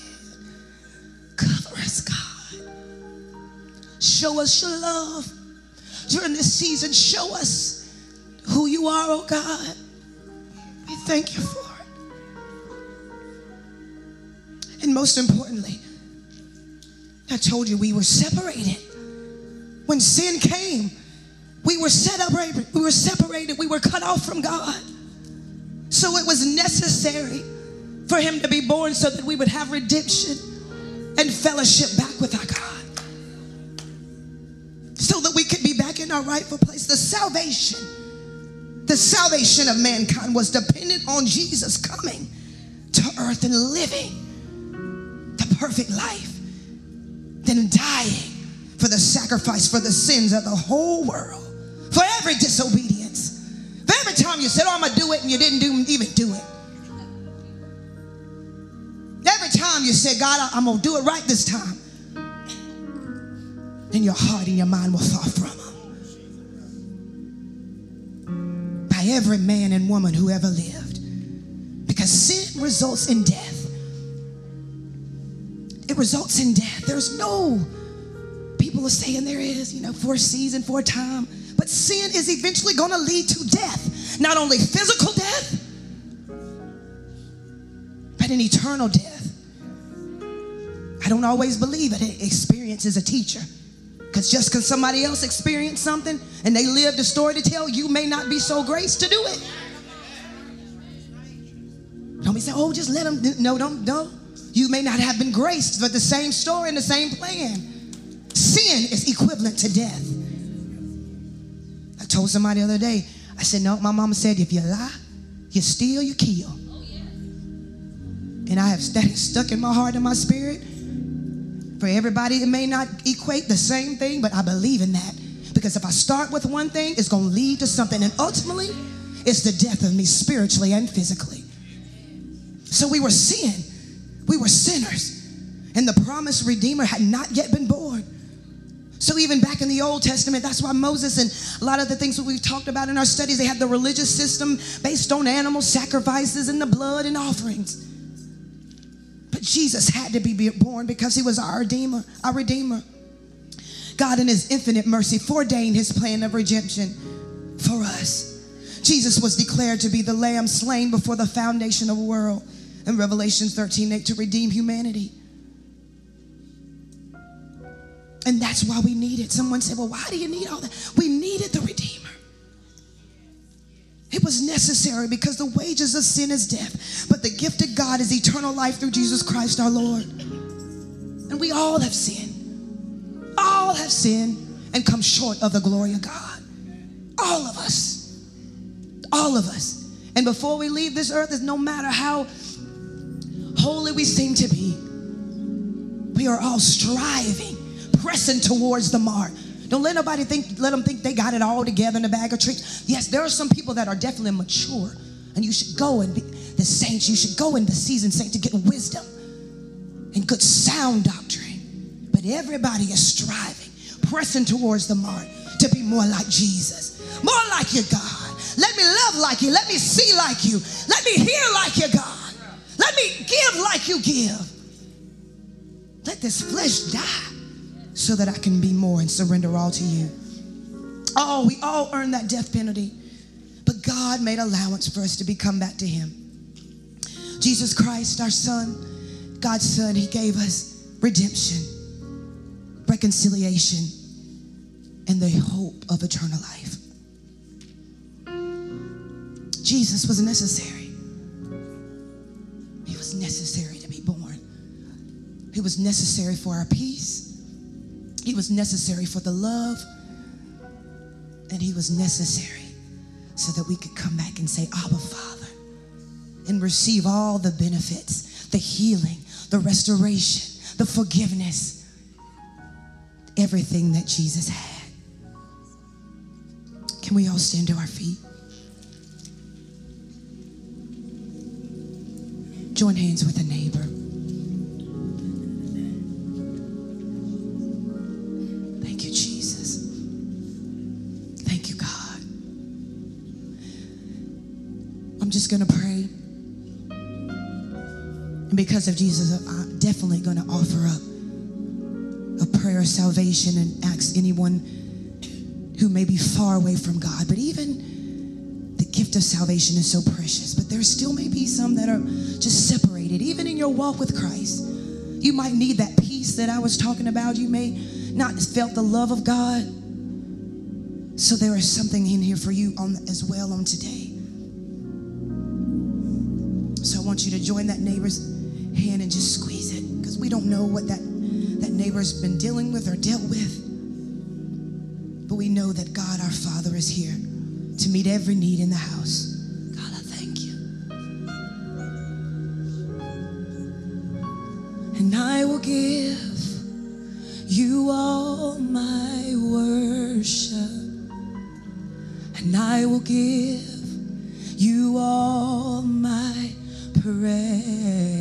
Show 4.15 4.41
us 4.41 4.63
your 4.63 4.79
love 4.79 5.29
during 6.09 6.35
this 6.35 6.55
season. 6.55 6.93
Show 6.93 7.35
us 7.35 7.93
who 8.49 8.67
you 8.67 8.87
are, 8.87 9.07
oh 9.09 9.27
God. 9.27 9.77
We 10.87 10.95
thank 10.99 11.35
you 11.35 11.43
for 11.43 11.59
it. 14.69 14.85
And 14.85 14.95
most 14.95 15.19
importantly, 15.19 15.81
I 17.31 17.37
told 17.37 17.69
you 17.69 17.77
we 17.77 17.93
were 17.93 18.05
separated. 18.05 18.79
When 19.87 19.99
sin 19.99 20.39
came, 20.39 20.93
we 21.65 21.77
were 21.79 21.89
separated. 21.89 22.73
We 22.73 22.83
were 22.83 22.93
separated. 22.93 23.59
We 23.59 23.67
were 23.67 23.81
cut 23.81 24.05
off 24.05 24.25
from 24.25 24.43
God. 24.43 24.81
So 25.89 26.17
it 26.19 26.27
was 26.27 26.47
necessary 26.55 27.43
for 28.07 28.19
him 28.19 28.39
to 28.41 28.49
be 28.49 28.61
born 28.61 28.95
so 28.95 29.11
that 29.11 29.25
we 29.25 29.35
would 29.35 29.49
have 29.49 29.73
redemption 29.73 30.37
and 31.19 31.33
fellowship 31.33 31.97
back 31.97 32.21
with 32.21 32.39
our 32.39 32.47
God. 32.47 32.74
So 34.95 35.21
that 35.21 35.33
we 35.35 35.45
could 35.45 35.63
be 35.63 35.75
back 35.77 36.01
in 36.01 36.11
our 36.11 36.23
rightful 36.23 36.59
place. 36.59 36.87
The 36.87 36.97
salvation, 36.97 37.81
the 38.87 38.97
salvation 38.97 39.69
of 39.69 39.79
mankind 39.79 40.35
was 40.35 40.51
dependent 40.51 41.03
on 41.09 41.27
Jesus 41.27 41.77
coming 41.77 42.29
to 42.93 43.03
earth 43.21 43.45
and 43.45 43.55
living 43.73 45.37
the 45.37 45.57
perfect 45.59 45.91
life, 45.91 46.39
then 47.43 47.69
dying 47.69 48.35
for 48.79 48.89
the 48.89 48.99
sacrifice 48.99 49.71
for 49.71 49.81
the 49.81 49.91
sins 49.91 50.33
of 50.33 50.45
the 50.45 50.51
whole 50.51 51.05
world, 51.05 51.43
for 51.93 52.03
every 52.19 52.35
disobedience. 52.35 53.51
For 53.87 53.95
every 54.01 54.15
time 54.15 54.41
you 54.41 54.49
said, 54.49 54.65
Oh, 54.67 54.75
I'm 54.75 54.81
gonna 54.81 54.95
do 54.95 55.13
it, 55.13 55.23
and 55.23 55.31
you 55.31 55.39
didn't 55.39 55.59
do, 55.61 55.85
even 55.89 56.07
do 56.15 56.35
it. 56.35 56.45
Every 59.27 59.49
time 59.59 59.85
you 59.85 59.93
said, 59.93 60.21
God, 60.21 60.51
I'm 60.53 60.67
gonna 60.67 60.81
do 60.81 60.97
it 60.97 61.03
right 61.03 61.23
this 61.25 61.45
time, 61.45 61.79
then 63.95 64.03
your 64.03 64.15
heart 64.17 64.49
and 64.49 64.57
your 64.57 64.67
mind 64.67 64.93
will 64.93 64.99
fall 64.99 65.23
from 65.31 65.57
Him. 68.27 68.89
By 68.89 69.05
every 69.07 69.39
man 69.39 69.71
and 69.71 69.89
woman 69.89 70.13
who 70.13 70.31
ever 70.31 70.49
lived. 70.49 70.99
Because 71.87 72.11
sin 72.11 72.61
results 72.61 73.09
in 73.09 73.23
death. 73.23 73.71
It 75.89 75.97
results 75.97 76.41
in 76.41 76.55
death. 76.55 76.87
There's 76.87 77.17
no, 77.17 77.61
people 78.59 78.85
are 78.85 78.91
saying 78.91 79.25
there 79.25 79.39
is, 79.39 79.73
you 79.73 79.81
know, 79.81 79.93
for 79.93 80.15
a 80.15 80.19
season, 80.19 80.63
for 80.63 80.81
a 80.81 80.83
time. 80.83 81.29
But 81.57 81.69
sin 81.69 82.11
is 82.15 82.29
eventually 82.29 82.75
gonna 82.75 82.99
lead 82.99 83.29
to 83.29 83.47
death. 83.47 84.19
Not 84.21 84.37
only 84.37 84.59
physical 84.59 85.13
death, 85.13 85.61
but 88.19 88.29
an 88.29 88.41
eternal 88.41 88.89
death. 88.89 89.31
I 91.05 91.09
don't 91.09 91.23
always 91.25 91.57
believe 91.57 91.93
it. 91.93 92.03
Experience 92.21 92.87
is 92.87 92.97
a 92.97 93.03
teacher. 93.03 93.43
Because 94.15 94.31
just 94.31 94.49
because 94.49 94.65
somebody 94.65 95.03
else 95.03 95.25
experienced 95.25 95.83
something 95.83 96.21
and 96.45 96.55
they 96.55 96.69
lived 96.69 97.01
a 97.01 97.03
story 97.03 97.35
to 97.35 97.43
tell, 97.43 97.69
you 97.69 97.89
may 97.89 98.07
not 98.07 98.29
be 98.31 98.39
so 98.39 98.63
graced 98.63 99.01
to 99.01 99.09
do 99.09 99.21
it. 99.27 99.53
Don't 102.23 102.33
be 102.33 102.39
saying, 102.39 102.57
oh, 102.57 102.73
just 102.73 102.91
let 102.91 103.03
them. 103.03 103.21
No, 103.41 103.59
don't. 103.59 104.13
You 104.53 104.69
may 104.69 104.83
not 104.83 105.01
have 105.01 105.19
been 105.19 105.33
graced, 105.33 105.81
but 105.81 105.93
the 105.93 105.99
same 105.99 106.31
story 106.31 106.69
and 106.69 106.79
the 106.79 106.83
same 106.83 107.11
plan. 107.11 107.57
Sin 108.33 108.85
is 108.93 109.11
equivalent 109.11 109.59
to 109.59 109.75
death. 109.75 110.07
I 112.01 112.05
told 112.05 112.31
somebody 112.31 112.61
the 112.61 112.67
other 112.67 112.79
day, 112.79 113.05
I 113.37 113.43
said, 113.43 113.63
no, 113.63 113.81
my 113.81 113.91
mama 113.91 114.15
said, 114.15 114.39
if 114.39 114.53
you 114.53 114.61
lie, 114.61 114.95
you 115.51 115.61
steal, 115.61 116.03
you 116.03 116.15
kill. 116.15 116.51
And 118.49 118.61
I 118.61 118.69
have 118.69 118.79
that 118.93 119.11
stuck 119.17 119.51
in 119.51 119.59
my 119.61 119.75
heart 119.75 119.97
and 119.97 120.05
my 120.05 120.15
spirit. 120.15 120.63
For 121.81 121.87
everybody, 121.87 122.37
it 122.37 122.49
may 122.49 122.67
not 122.67 122.89
equate 123.07 123.49
the 123.49 123.57
same 123.57 123.97
thing, 123.97 124.21
but 124.21 124.35
I 124.35 124.43
believe 124.43 124.81
in 124.81 124.93
that. 124.93 125.15
Because 125.55 125.77
if 125.77 125.85
I 125.85 125.91
start 125.91 126.31
with 126.31 126.47
one 126.47 126.71
thing, 126.71 126.95
it's 126.97 127.09
going 127.09 127.25
to 127.25 127.29
lead 127.29 127.61
to 127.61 127.67
something. 127.67 128.03
And 128.03 128.13
ultimately, 128.19 128.69
it's 129.27 129.43
the 129.43 129.53
death 129.53 129.83
of 129.83 129.95
me 129.95 130.05
spiritually 130.05 130.73
and 130.73 130.89
physically. 130.89 131.45
So 132.65 132.89
we 132.89 133.01
were 133.01 133.11
sin. 133.11 133.53
We 134.27 134.37
were 134.37 134.49
sinners. 134.49 135.23
And 135.75 135.87
the 135.87 136.01
promised 136.05 136.47
Redeemer 136.47 136.85
had 136.85 137.01
not 137.01 137.31
yet 137.31 137.53
been 137.53 137.67
born. 137.67 138.05
So 138.99 139.19
even 139.19 139.41
back 139.41 139.61
in 139.61 139.69
the 139.69 139.83
Old 139.83 140.03
Testament, 140.03 140.43
that's 140.43 140.63
why 140.63 140.73
Moses 140.73 141.19
and 141.19 141.61
a 141.61 141.65
lot 141.65 141.81
of 141.81 141.89
the 141.89 141.97
things 141.97 142.17
that 142.17 142.25
we've 142.25 142.41
talked 142.41 142.69
about 142.69 142.89
in 142.89 142.97
our 142.97 143.05
studies, 143.05 143.39
they 143.39 143.45
had 143.45 143.59
the 143.59 143.67
religious 143.67 144.09
system 144.15 144.57
based 144.83 145.13
on 145.13 145.27
animal 145.27 145.61
sacrifices 145.61 146.49
and 146.49 146.61
the 146.61 146.67
blood 146.67 147.05
and 147.05 147.17
offerings. 147.17 147.87
Jesus 149.45 149.89
had 149.89 150.13
to 150.15 150.21
be 150.21 150.49
born 150.49 150.87
because 150.87 151.15
he 151.15 151.23
was 151.23 151.39
our 151.39 151.61
redeemer, 151.61 152.03
our 152.25 152.33
redeemer. 152.33 152.83
God 153.97 154.19
in 154.19 154.27
his 154.27 154.51
infinite 154.51 154.87
mercy 154.87 155.19
foreordained 155.19 155.77
his 155.77 155.93
plan 155.93 156.23
of 156.23 156.35
redemption 156.35 156.89
for 157.59 157.83
us. 157.83 158.33
Jesus 158.83 159.21
was 159.21 159.37
declared 159.37 159.81
to 159.81 159.89
be 159.89 160.03
the 160.03 160.15
lamb 160.15 160.47
slain 160.47 160.91
before 160.91 161.17
the 161.17 161.27
foundation 161.27 161.91
of 161.91 161.97
the 161.97 162.05
world 162.05 162.43
in 162.87 162.97
Revelation 162.97 163.49
13 163.49 163.93
8 163.93 164.07
to 164.07 164.15
redeem 164.15 164.51
humanity. 164.51 165.13
And 168.27 168.41
that's 168.41 168.65
why 168.65 168.81
we 168.81 168.95
need 168.95 169.21
it. 169.21 169.31
Someone 169.31 169.61
said, 169.61 169.77
Well, 169.77 169.89
why 169.89 170.05
do 170.09 170.19
you 170.19 170.29
need 170.29 170.49
all 170.49 170.61
that? 170.61 170.93
We 170.97 171.09
needed 171.09 171.53
the 171.53 171.61
Redeemer. 171.61 171.84
It 174.15 174.23
was 174.23 174.41
necessary 174.41 175.09
because 175.09 175.39
the 175.39 175.47
wages 175.57 175.97
of 175.97 176.05
sin 176.05 176.31
is 176.31 176.47
death, 176.47 177.09
but 177.11 177.21
the 177.21 177.31
gift 177.31 177.63
of 177.63 177.75
God 177.75 178.01
is 178.01 178.13
eternal 178.13 178.55
life 178.55 178.79
through 178.79 178.93
Jesus 178.93 179.25
Christ 179.25 179.59
our 179.59 179.69
Lord. 179.71 180.05
And 180.05 181.41
we 181.41 181.51
all 181.51 181.81
have 181.81 181.93
sinned. 181.93 183.35
All 183.37 183.75
have 183.75 183.91
sinned 183.91 184.37
and 184.73 184.87
come 184.87 185.03
short 185.03 185.43
of 185.43 185.53
the 185.53 185.59
glory 185.59 185.95
of 185.95 186.03
God. 186.03 186.41
All 187.19 187.43
of 187.43 187.59
us. 187.59 188.25
All 189.11 189.37
of 189.37 189.49
us. 189.49 189.93
And 190.15 190.25
before 190.25 190.59
we 190.59 190.69
leave 190.69 190.95
this 190.95 191.11
earth, 191.11 191.33
is 191.33 191.41
no 191.41 191.59
matter 191.59 191.89
how 191.89 192.29
holy 193.59 193.91
we 193.91 194.05
seem 194.05 194.35
to 194.37 194.47
be, 194.47 194.77
we 196.15 196.29
are 196.29 196.41
all 196.41 196.61
striving, 196.61 197.57
pressing 198.01 198.39
towards 198.39 198.93
the 198.93 199.01
mark. 199.01 199.33
Don't 199.69 199.83
let 199.83 199.95
nobody 199.95 200.25
think, 200.25 200.59
let 200.59 200.71
them 200.71 200.83
think 200.83 201.03
they 201.03 201.15
got 201.15 201.35
it 201.35 201.43
all 201.43 201.65
together 201.65 201.99
in 201.99 202.05
a 202.05 202.09
bag 202.09 202.33
of 202.33 202.39
tricks. 202.39 202.85
Yes, 202.87 203.09
there 203.09 203.23
are 203.23 203.29
some 203.29 203.49
people 203.49 203.75
that 203.75 203.89
are 203.89 203.95
definitely 203.95 204.33
mature, 204.33 204.93
and 205.35 205.45
you 205.45 205.53
should 205.53 205.79
go 205.79 206.01
and 206.01 206.15
be 206.15 206.21
the 206.21 206.65
saints. 206.65 207.09
You 207.09 207.17
should 207.17 207.37
go 207.39 207.57
in 207.57 207.65
the 207.65 207.73
season 207.73 208.11
saint 208.11 208.33
to 208.33 208.39
get 208.39 208.53
wisdom 208.53 209.05
and 210.15 210.27
good 210.27 210.43
sound 210.43 211.05
doctrine. 211.05 212.09
But 212.13 212.25
everybody 212.27 212.85
is 212.85 213.05
striving, 213.05 213.73
pressing 214.09 214.45
towards 214.45 214.87
the 214.87 214.95
mark 214.95 215.27
to 215.61 215.69
be 215.71 215.83
more 215.83 216.05
like 216.07 216.29
Jesus, 216.29 217.01
more 217.23 217.35
like 217.51 217.73
your 217.75 217.85
God. 217.91 218.31
Let 218.59 218.77
me 218.77 218.85
love 218.85 219.17
like 219.17 219.43
you. 219.43 219.51
Let 219.51 219.67
me 219.69 219.75
see 219.75 220.17
like 220.17 220.45
you. 220.45 220.61
Let 220.89 221.05
me 221.05 221.25
hear 221.25 221.43
like 221.55 221.77
your 221.77 221.89
God. 221.89 222.35
Let 222.79 222.95
me 222.97 223.27
give 223.27 223.61
like 223.61 223.89
you 223.89 224.01
give. 224.03 224.51
Let 226.07 226.21
this 226.21 226.43
flesh 226.43 226.93
die 226.93 227.34
so 227.95 228.15
that 228.17 228.29
I 228.29 228.37
can 228.39 228.61
be 228.61 228.73
more 228.73 229.01
and 229.01 229.11
surrender 229.11 229.57
all 229.57 229.71
to 229.71 229.85
you. 229.85 230.11
Oh, 231.17 231.47
we 231.47 231.59
all 231.63 231.91
earn 231.93 232.11
that 232.11 232.29
death 232.29 232.53
penalty, 232.53 232.93
but 233.65 233.83
God 233.83 234.21
made 234.21 234.39
allowance 234.39 234.93
for 234.93 235.01
us 235.01 235.17
to 235.17 235.25
become 235.25 235.59
back 235.59 235.77
to 235.79 235.87
Him. 235.87 236.13
Jesus 237.41 237.73
Christ, 237.73 238.21
our 238.21 238.31
Son, 238.31 239.39
God's 239.41 239.77
Son, 239.77 239.95
He 239.95 240.07
gave 240.07 240.37
us 240.37 240.87
redemption, 241.01 241.63
reconciliation, 242.89 243.85
and 245.09 245.21
the 245.21 245.31
hope 245.31 245.85
of 245.91 246.03
eternal 246.03 246.39
life. 246.41 246.77
Jesus 249.63 250.07
was 250.07 250.21
necessary 250.21 250.85
He 252.87 252.97
was 252.97 253.15
necessary 253.15 253.79
to 253.79 253.89
be 253.89 254.01
born. 254.01 254.39
He 255.53 255.61
was 255.61 255.79
necessary 255.79 256.37
for 256.37 256.55
our 256.55 256.67
peace. 256.67 257.24
He 258.25 258.35
was 258.35 258.51
necessary 258.51 259.05
for 259.05 259.21
the 259.21 259.31
love. 259.31 259.79
And 261.51 261.61
he 261.61 261.75
was 261.75 261.97
necessary 261.97 262.63
so 263.37 263.53
that 263.53 263.69
we 263.69 263.77
could 263.77 263.95
come 263.95 264.17
back 264.17 264.39
and 264.39 264.49
say, 264.49 264.69
Abba, 264.85 264.97
Father, 264.97 265.47
and 266.49 266.63
receive 266.63 267.07
all 267.07 267.39
the 267.39 267.51
benefits, 267.51 268.47
the 268.49 268.59
healing, 268.59 269.19
the 269.51 269.59
restoration, 269.59 270.61
the 270.79 270.87
forgiveness, 270.87 271.87
everything 273.37 273.93
that 273.93 274.07
Jesus 274.07 274.49
had. 274.49 274.91
Can 277.03 277.15
we 277.15 277.29
all 277.29 277.39
stand 277.39 277.69
to 277.69 277.75
our 277.75 277.87
feet? 277.87 278.19
Join 282.73 282.97
hands 282.97 283.25
with 283.25 283.39
a 283.39 283.45
neighbor. 283.45 283.94
Just 295.45 295.51
going 295.51 295.67
to 295.67 295.75
pray. 295.79 296.09
And 298.49 298.57
because 298.57 298.89
of 298.89 298.97
Jesus, 298.97 299.47
I'm 299.47 299.79
definitely 299.79 300.21
going 300.21 300.39
to 300.39 300.45
offer 300.49 300.87
up 300.87 301.03
a 302.41 302.47
prayer 302.61 302.81
of 302.81 302.87
salvation 302.87 303.59
and 303.59 303.85
ask 303.85 304.17
anyone 304.17 304.61
who 305.79 305.91
may 305.91 306.07
be 306.07 306.17
far 306.17 306.57
away 306.57 306.77
from 306.77 306.99
God, 306.99 307.29
but 307.29 307.37
even 307.37 308.77
the 308.77 308.87
gift 308.87 309.17
of 309.17 309.23
salvation 309.23 309.77
is 309.77 309.91
so 309.91 310.01
precious, 310.15 310.55
but 310.55 310.71
there 310.71 310.83
still 310.83 311.13
may 311.13 311.29
be 311.29 311.47
some 311.47 311.75
that 311.75 311.91
are 311.91 312.01
just 312.41 312.67
separated, 312.69 313.21
even 313.21 313.47
in 313.47 313.59
your 313.59 313.69
walk 313.69 313.99
with 313.99 314.19
Christ. 314.19 314.65
You 314.65 315.35
might 315.35 315.53
need 315.53 315.77
that 315.77 315.95
peace 315.99 316.37
that 316.37 316.49
I 316.49 316.59
was 316.59 316.79
talking 316.79 317.09
about. 317.09 317.37
You 317.37 317.51
may 317.51 317.71
not 318.13 318.31
have 318.31 318.49
felt 318.49 318.75
the 318.75 318.83
love 318.83 319.11
of 319.11 319.25
God. 319.25 319.61
So 321.21 321.37
there 321.37 321.55
is 321.55 321.71
something 321.71 322.11
in 322.11 322.23
here 322.23 322.37
for 322.37 322.51
you 322.51 322.73
on 322.79 322.97
as 323.09 323.23
well 323.23 323.53
on 323.53 323.65
today. 323.65 324.04
To 327.35 327.45
join 327.45 327.67
that 327.67 327.81
neighbor's 327.81 328.31
hand 328.79 329.03
and 329.03 329.11
just 329.11 329.41
squeeze 329.41 329.77
it 329.77 329.83
because 329.99 330.19
we 330.19 330.29
don't 330.29 330.45
know 330.45 330.65
what 330.65 330.87
that, 330.87 331.01
that 331.61 331.73
neighbor's 331.73 332.23
been 332.23 332.39
dealing 332.39 332.73
with 332.73 332.87
or 332.87 332.95
dealt 332.95 333.23
with. 333.23 333.61
But 335.29 335.35
we 335.35 335.49
know 335.49 335.73
that 335.73 335.93
God, 335.93 336.21
our 336.21 336.31
Father, 336.31 336.77
is 336.77 336.89
here 336.89 337.15
to 337.79 337.89
meet 337.89 338.07
every 338.07 338.37
need 338.37 338.61
in 338.61 338.71
the 338.71 338.77
house. 338.77 339.35
God, 339.75 339.91
I 339.93 340.03
thank 340.15 340.43
you. 340.43 340.53
And 344.97 345.17
I 345.17 345.45
will 345.45 345.59
give 345.59 346.21
you 347.51 347.91
all 347.91 348.61
my 348.61 349.35
worship, 349.37 350.71
and 352.37 352.57
I 352.57 352.87
will 352.87 353.01
give 353.01 353.64
praise. 357.21 358.14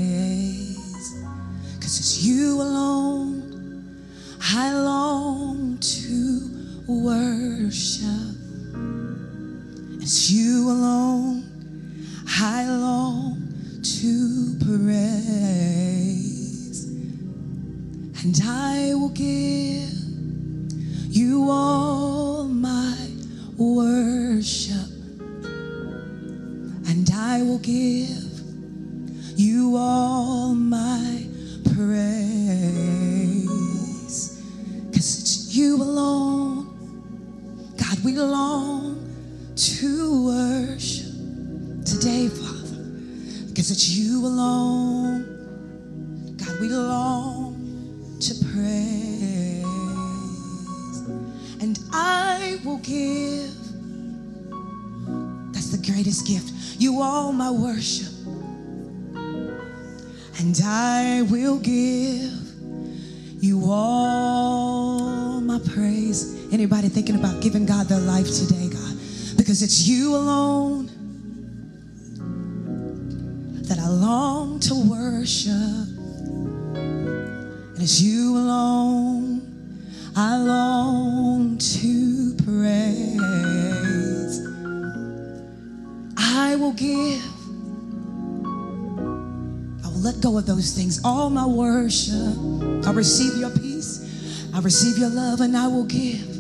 God 67.84 67.90
their 67.90 68.06
life 68.06 68.28
today, 68.28 68.70
God? 68.70 68.98
Because 69.36 69.62
it's 69.62 69.88
you 69.88 70.16
alone 70.16 70.88
that 73.64 73.78
I 73.78 73.88
long 73.90 74.60
to 74.62 74.90
worship. 74.90 75.52
And 76.76 77.80
it's 77.80 78.00
you 78.02 78.38
alone 78.38 79.42
I 80.16 80.38
long 80.38 81.58
to 81.58 82.36
praise. 82.46 83.20
I 86.16 86.56
will 86.56 86.74
give. 86.74 87.22
I 89.84 89.90
will 89.90 90.02
let 90.02 90.22
go 90.22 90.38
of 90.38 90.46
those 90.46 90.72
things. 90.72 91.02
All 91.04 91.30
my 91.30 91.46
worship. 91.46 92.38
I 92.88 92.92
receive 92.94 93.38
your 93.38 93.50
peace. 93.50 94.00
I 94.54 94.60
receive 94.62 94.98
your 94.98 95.10
love, 95.10 95.42
and 95.42 95.58
I 95.58 95.68
will 95.68 95.86
give 95.86 96.33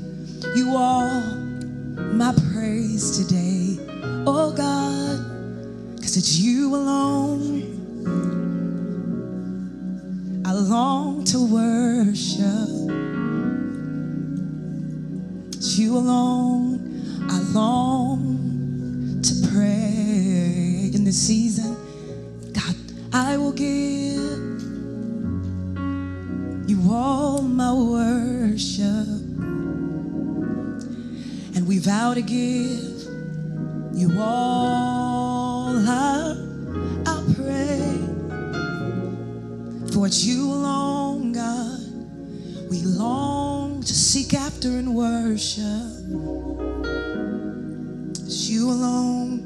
you 0.55 0.75
all 0.75 1.09
my 1.95 2.33
praise 2.51 3.17
today. 3.17 3.77
Oh 4.27 4.53
God, 4.55 5.95
because 5.95 6.17
it's 6.17 6.37
you 6.37 6.75
alone. 6.75 7.71
I 10.45 10.51
long 10.53 11.23
to 11.25 11.39
worship. 11.45 12.69
It's 15.55 15.77
you 15.79 15.97
alone. 15.97 17.27
I 17.29 17.39
long 17.53 19.21
to 19.23 19.47
pray 19.49 20.91
in 20.93 21.03
this 21.03 21.19
season. 21.19 21.75
God, 22.53 22.75
I 23.13 23.37
will 23.37 23.53
give 23.53 24.02
Vow 32.03 32.13
to 32.13 32.21
give 32.21 33.07
you 33.93 34.11
all 34.19 35.69
our, 35.87 36.35
our 37.07 37.23
praise. 37.33 38.09
For 39.93 40.07
it's 40.07 40.25
you 40.25 40.51
alone, 40.51 41.31
God, 41.31 41.79
we 42.69 42.81
long 42.81 43.79
to 43.83 43.93
seek 43.93 44.33
after 44.33 44.67
and 44.67 44.93
worship. 44.93 45.63
It's 48.25 48.49
you 48.49 48.69
alone, 48.69 49.39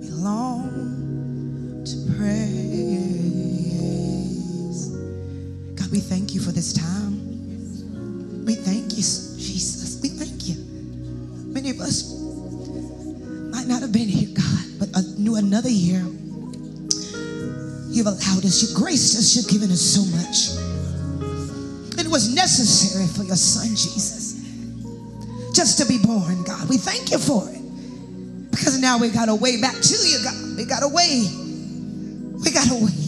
we 0.00 0.08
long 0.10 1.82
to 1.86 1.96
praise. 2.16 2.46
God, 5.74 5.90
we 5.90 5.98
thank 5.98 6.34
you 6.36 6.40
for 6.40 6.52
this 6.52 6.72
time. 6.72 7.15
Another 15.56 15.70
year. 15.70 16.04
You've 17.88 18.06
allowed 18.06 18.44
us, 18.44 18.60
you've 18.60 18.76
graced 18.76 19.16
us, 19.16 19.34
you've 19.34 19.48
given 19.48 19.72
us 19.72 19.80
so 19.80 20.04
much. 20.12 20.52
It 21.98 22.06
was 22.06 22.28
necessary 22.34 23.06
for 23.06 23.24
your 23.24 23.36
son, 23.36 23.68
Jesus, 23.70 24.44
just 25.54 25.78
to 25.78 25.86
be 25.86 25.96
born, 25.96 26.44
God. 26.44 26.68
We 26.68 26.76
thank 26.76 27.10
you 27.10 27.16
for 27.16 27.48
it. 27.48 28.50
Because 28.50 28.78
now 28.78 28.98
we 28.98 29.08
got 29.08 29.30
a 29.30 29.34
way 29.34 29.58
back 29.58 29.80
to 29.80 29.94
you, 30.06 30.18
God. 30.22 30.58
We 30.58 30.66
got 30.66 30.82
a 30.82 30.88
way. 30.88 31.24
We 31.24 32.50
got 32.50 32.70
a 32.70 32.74
way. 32.74 33.05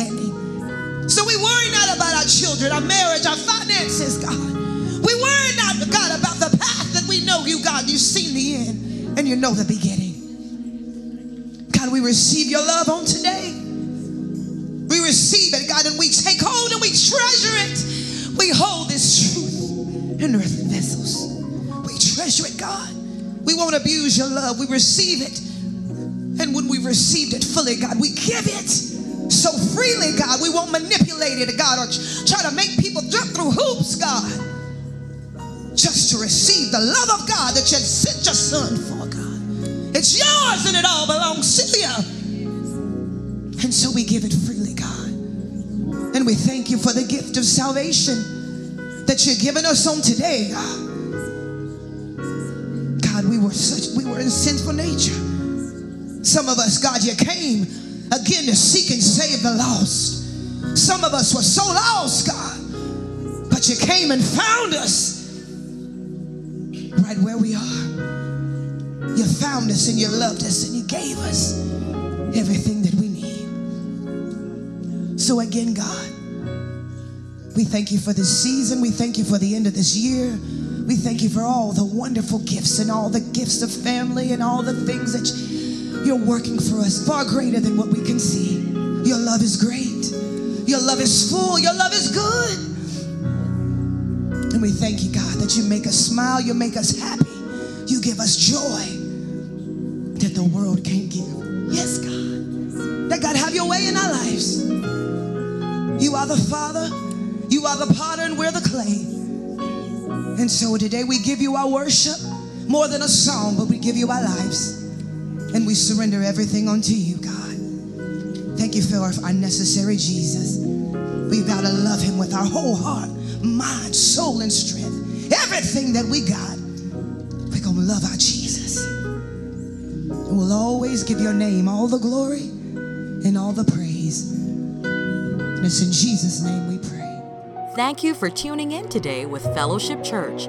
Understanding. 0.00 1.08
So 1.08 1.24
we 1.26 1.36
worry 1.36 1.70
not 1.70 1.96
about 1.96 2.14
our 2.14 2.24
children, 2.24 2.72
our 2.72 2.80
marriage, 2.80 3.26
our 3.26 3.36
finances, 3.36 4.18
God. 4.18 4.38
We 4.38 5.14
worry 5.14 5.52
not, 5.56 5.90
God, 5.90 6.18
about 6.18 6.36
the 6.38 6.56
path 6.56 6.92
that 6.94 7.04
we 7.08 7.24
know 7.24 7.44
you, 7.46 7.62
God. 7.64 7.88
You've 7.88 8.00
seen 8.00 8.34
the 8.34 8.54
end 8.56 9.18
and 9.18 9.26
you 9.26 9.36
know 9.36 9.52
the 9.52 9.64
beginning. 9.64 10.14
God, 11.72 11.90
we 11.92 12.00
receive 12.00 12.50
your 12.50 12.64
love 12.64 12.88
on 12.88 13.04
today. 13.04 13.54
We 14.88 15.00
receive 15.00 15.54
it, 15.54 15.68
God, 15.68 15.86
and 15.86 15.98
we 15.98 16.10
take 16.10 16.38
hold 16.40 16.72
and 16.72 16.80
we 16.80 16.88
treasure 16.88 17.56
it. 17.66 18.38
We 18.38 18.50
hold 18.50 18.88
this 18.88 19.32
truth 19.32 20.20
in 20.20 20.34
earthen 20.34 20.68
vessels. 20.68 21.42
We 21.86 21.98
treasure 21.98 22.46
it, 22.46 22.58
God. 22.58 22.88
We 23.44 23.54
won't 23.54 23.74
abuse 23.74 24.16
your 24.18 24.28
love. 24.28 24.60
We 24.60 24.66
receive 24.66 25.22
it. 25.22 25.40
And 26.40 26.54
when 26.54 26.68
we've 26.68 26.84
received 26.84 27.34
it 27.34 27.42
fully, 27.42 27.76
God, 27.76 28.00
we 28.00 28.10
give 28.10 28.46
it 28.46 28.89
so 29.30 29.52
freely, 29.74 30.16
God. 30.16 30.40
We 30.42 30.50
won't 30.50 30.70
manipulate 30.70 31.38
it, 31.38 31.56
God, 31.56 31.78
or 31.78 31.90
try 32.26 32.42
to 32.42 32.54
make 32.54 32.78
people 32.78 33.02
jump 33.02 33.30
through 33.30 33.52
hoops, 33.52 33.96
God. 33.96 34.28
Just 35.76 36.10
to 36.12 36.18
receive 36.18 36.72
the 36.72 36.80
love 36.80 37.20
of 37.20 37.28
God 37.28 37.54
that 37.54 37.70
you 37.70 37.78
sent 37.78 38.26
your 38.26 38.34
son 38.34 38.76
for, 38.76 39.06
God. 39.08 39.96
It's 39.96 40.18
yours 40.18 40.66
and 40.66 40.76
it 40.76 40.84
all 40.86 41.06
belongs 41.06 41.56
to 41.56 41.78
you. 41.78 41.94
And 43.62 43.72
so 43.72 43.90
we 43.92 44.04
give 44.04 44.24
it 44.24 44.32
freely, 44.32 44.74
God. 44.74 45.08
And 46.14 46.26
we 46.26 46.34
thank 46.34 46.70
you 46.70 46.78
for 46.78 46.92
the 46.92 47.04
gift 47.04 47.36
of 47.36 47.44
salvation 47.44 49.06
that 49.06 49.26
you're 49.26 49.36
giving 49.36 49.64
us 49.64 49.86
on 49.86 50.02
today, 50.02 50.50
God. 50.50 50.90
God, 53.02 53.24
we 53.30 53.38
were 53.38 53.52
such 53.52 53.96
we 53.96 54.04
were 54.04 54.20
in 54.20 54.30
sinful 54.30 54.72
nature. 54.72 55.14
Some 56.24 56.48
of 56.48 56.58
us, 56.58 56.78
God, 56.78 57.02
you 57.02 57.14
came 57.14 57.66
again 58.12 58.46
to 58.46 58.56
seek 58.56 58.90
and 58.90 59.02
save 59.02 59.42
the 59.42 59.54
lost. 59.54 60.76
Some 60.76 61.04
of 61.04 61.14
us 61.14 61.34
were 61.34 61.42
so 61.42 61.64
lost, 61.66 62.26
God, 62.26 63.50
but 63.50 63.68
you 63.68 63.76
came 63.76 64.10
and 64.10 64.22
found 64.22 64.74
us 64.74 65.20
right 67.02 67.18
where 67.18 67.38
we 67.38 67.54
are. 67.54 67.86
You 69.16 69.24
found 69.24 69.70
us 69.70 69.88
and 69.88 69.98
you 69.98 70.08
loved 70.08 70.42
us 70.44 70.66
and 70.68 70.76
you 70.76 70.84
gave 70.84 71.18
us 71.18 71.58
everything 72.36 72.82
that 72.82 72.94
we 72.94 73.08
need. 73.08 73.48
So, 75.20 75.40
again, 75.40 75.74
God, 75.74 76.06
we 77.56 77.64
thank 77.64 77.90
you 77.90 77.98
for 77.98 78.12
this 78.12 78.42
season. 78.42 78.80
We 78.80 78.90
thank 78.90 79.18
you 79.18 79.24
for 79.24 79.38
the 79.38 79.56
end 79.56 79.66
of 79.66 79.74
this 79.74 79.96
year. 79.96 80.38
We 80.86 80.96
thank 80.96 81.22
you 81.22 81.28
for 81.28 81.42
all 81.42 81.72
the 81.72 81.84
wonderful 81.84 82.38
gifts 82.40 82.78
and 82.78 82.90
all 82.90 83.10
the 83.10 83.20
gifts 83.20 83.62
of 83.62 83.70
family 83.70 84.32
and 84.32 84.42
all 84.42 84.62
the 84.62 84.74
things 84.86 85.12
that 85.12 85.28
you're 86.04 86.16
working 86.16 86.58
for 86.58 86.80
us, 86.80 87.06
far 87.06 87.24
greater 87.24 87.60
than 87.60 87.76
what 87.76 87.88
we 87.88 88.02
can 88.04 88.18
see. 88.18 88.60
Your 89.08 89.18
love 89.18 89.42
is 89.42 89.56
great. 89.56 90.12
Your 90.68 90.80
love 90.80 91.00
is 91.00 91.30
full. 91.30 91.58
Your 91.58 91.74
love 91.74 91.92
is 91.92 92.10
good. 92.10 92.58
And 94.52 94.62
we 94.62 94.70
thank 94.70 95.02
you, 95.02 95.12
God, 95.12 95.38
that 95.38 95.56
you 95.56 95.64
make 95.64 95.86
us 95.86 95.96
smile. 95.96 96.40
You 96.40 96.54
make 96.54 96.76
us 96.76 96.98
happy. 96.98 97.24
You 97.86 98.00
give 98.00 98.20
us 98.20 98.36
joy 98.36 98.84
that 100.20 100.34
the 100.34 100.44
world 100.44 100.84
can't 100.84 101.10
give. 101.10 101.72
Yes, 101.72 101.98
God. 101.98 103.10
That 103.10 103.20
God 103.22 103.36
have 103.36 103.54
your 103.54 103.68
way 103.68 103.86
in 103.86 103.96
our 103.96 104.10
lives. 104.10 104.64
You 106.02 106.14
are 106.14 106.26
the 106.26 106.36
Father. 106.48 106.88
You 107.48 107.66
are 107.66 107.76
the 107.76 107.92
potter 107.94 108.22
and 108.22 108.38
we're 108.38 108.52
the 108.52 108.60
clay. 108.60 109.06
And 110.40 110.50
so 110.50 110.76
today 110.76 111.04
we 111.04 111.18
give 111.18 111.40
you 111.40 111.56
our 111.56 111.68
worship 111.68 112.16
more 112.66 112.88
than 112.88 113.02
a 113.02 113.08
song, 113.08 113.56
but 113.56 113.66
we 113.66 113.78
give 113.78 113.96
you 113.96 114.08
our 114.10 114.22
lives. 114.22 114.79
And 115.54 115.66
we 115.66 115.74
surrender 115.74 116.22
everything 116.22 116.68
unto 116.68 116.92
you, 116.92 117.16
God. 117.16 118.58
Thank 118.58 118.74
you 118.74 118.82
for 118.82 118.96
our 118.96 119.12
unnecessary 119.24 119.96
Jesus. 119.96 120.58
We've 120.58 121.46
got 121.46 121.62
to 121.62 121.72
love 121.72 122.00
him 122.00 122.18
with 122.18 122.34
our 122.34 122.44
whole 122.44 122.76
heart, 122.76 123.10
mind, 123.42 123.94
soul, 123.94 124.40
and 124.40 124.52
strength. 124.52 125.32
Everything 125.32 125.92
that 125.94 126.04
we 126.04 126.20
got, 126.20 126.58
we're 127.50 127.62
going 127.62 127.76
to 127.76 127.82
love 127.82 128.04
our 128.04 128.16
Jesus. 128.16 128.84
And 128.84 130.36
we'll 130.36 130.52
always 130.52 131.04
give 131.04 131.20
your 131.20 131.32
name 131.32 131.68
all 131.68 131.88
the 131.88 131.98
glory 131.98 132.42
and 132.42 133.38
all 133.38 133.52
the 133.52 133.64
praise. 133.64 134.32
And 134.32 135.64
it's 135.64 135.82
in 135.82 135.92
Jesus' 135.92 136.42
name 136.42 136.68
we 136.68 136.78
pray. 136.78 137.22
Thank 137.76 138.02
you 138.02 138.14
for 138.14 138.28
tuning 138.28 138.72
in 138.72 138.88
today 138.88 139.26
with 139.26 139.42
Fellowship 139.54 140.02
Church. 140.04 140.48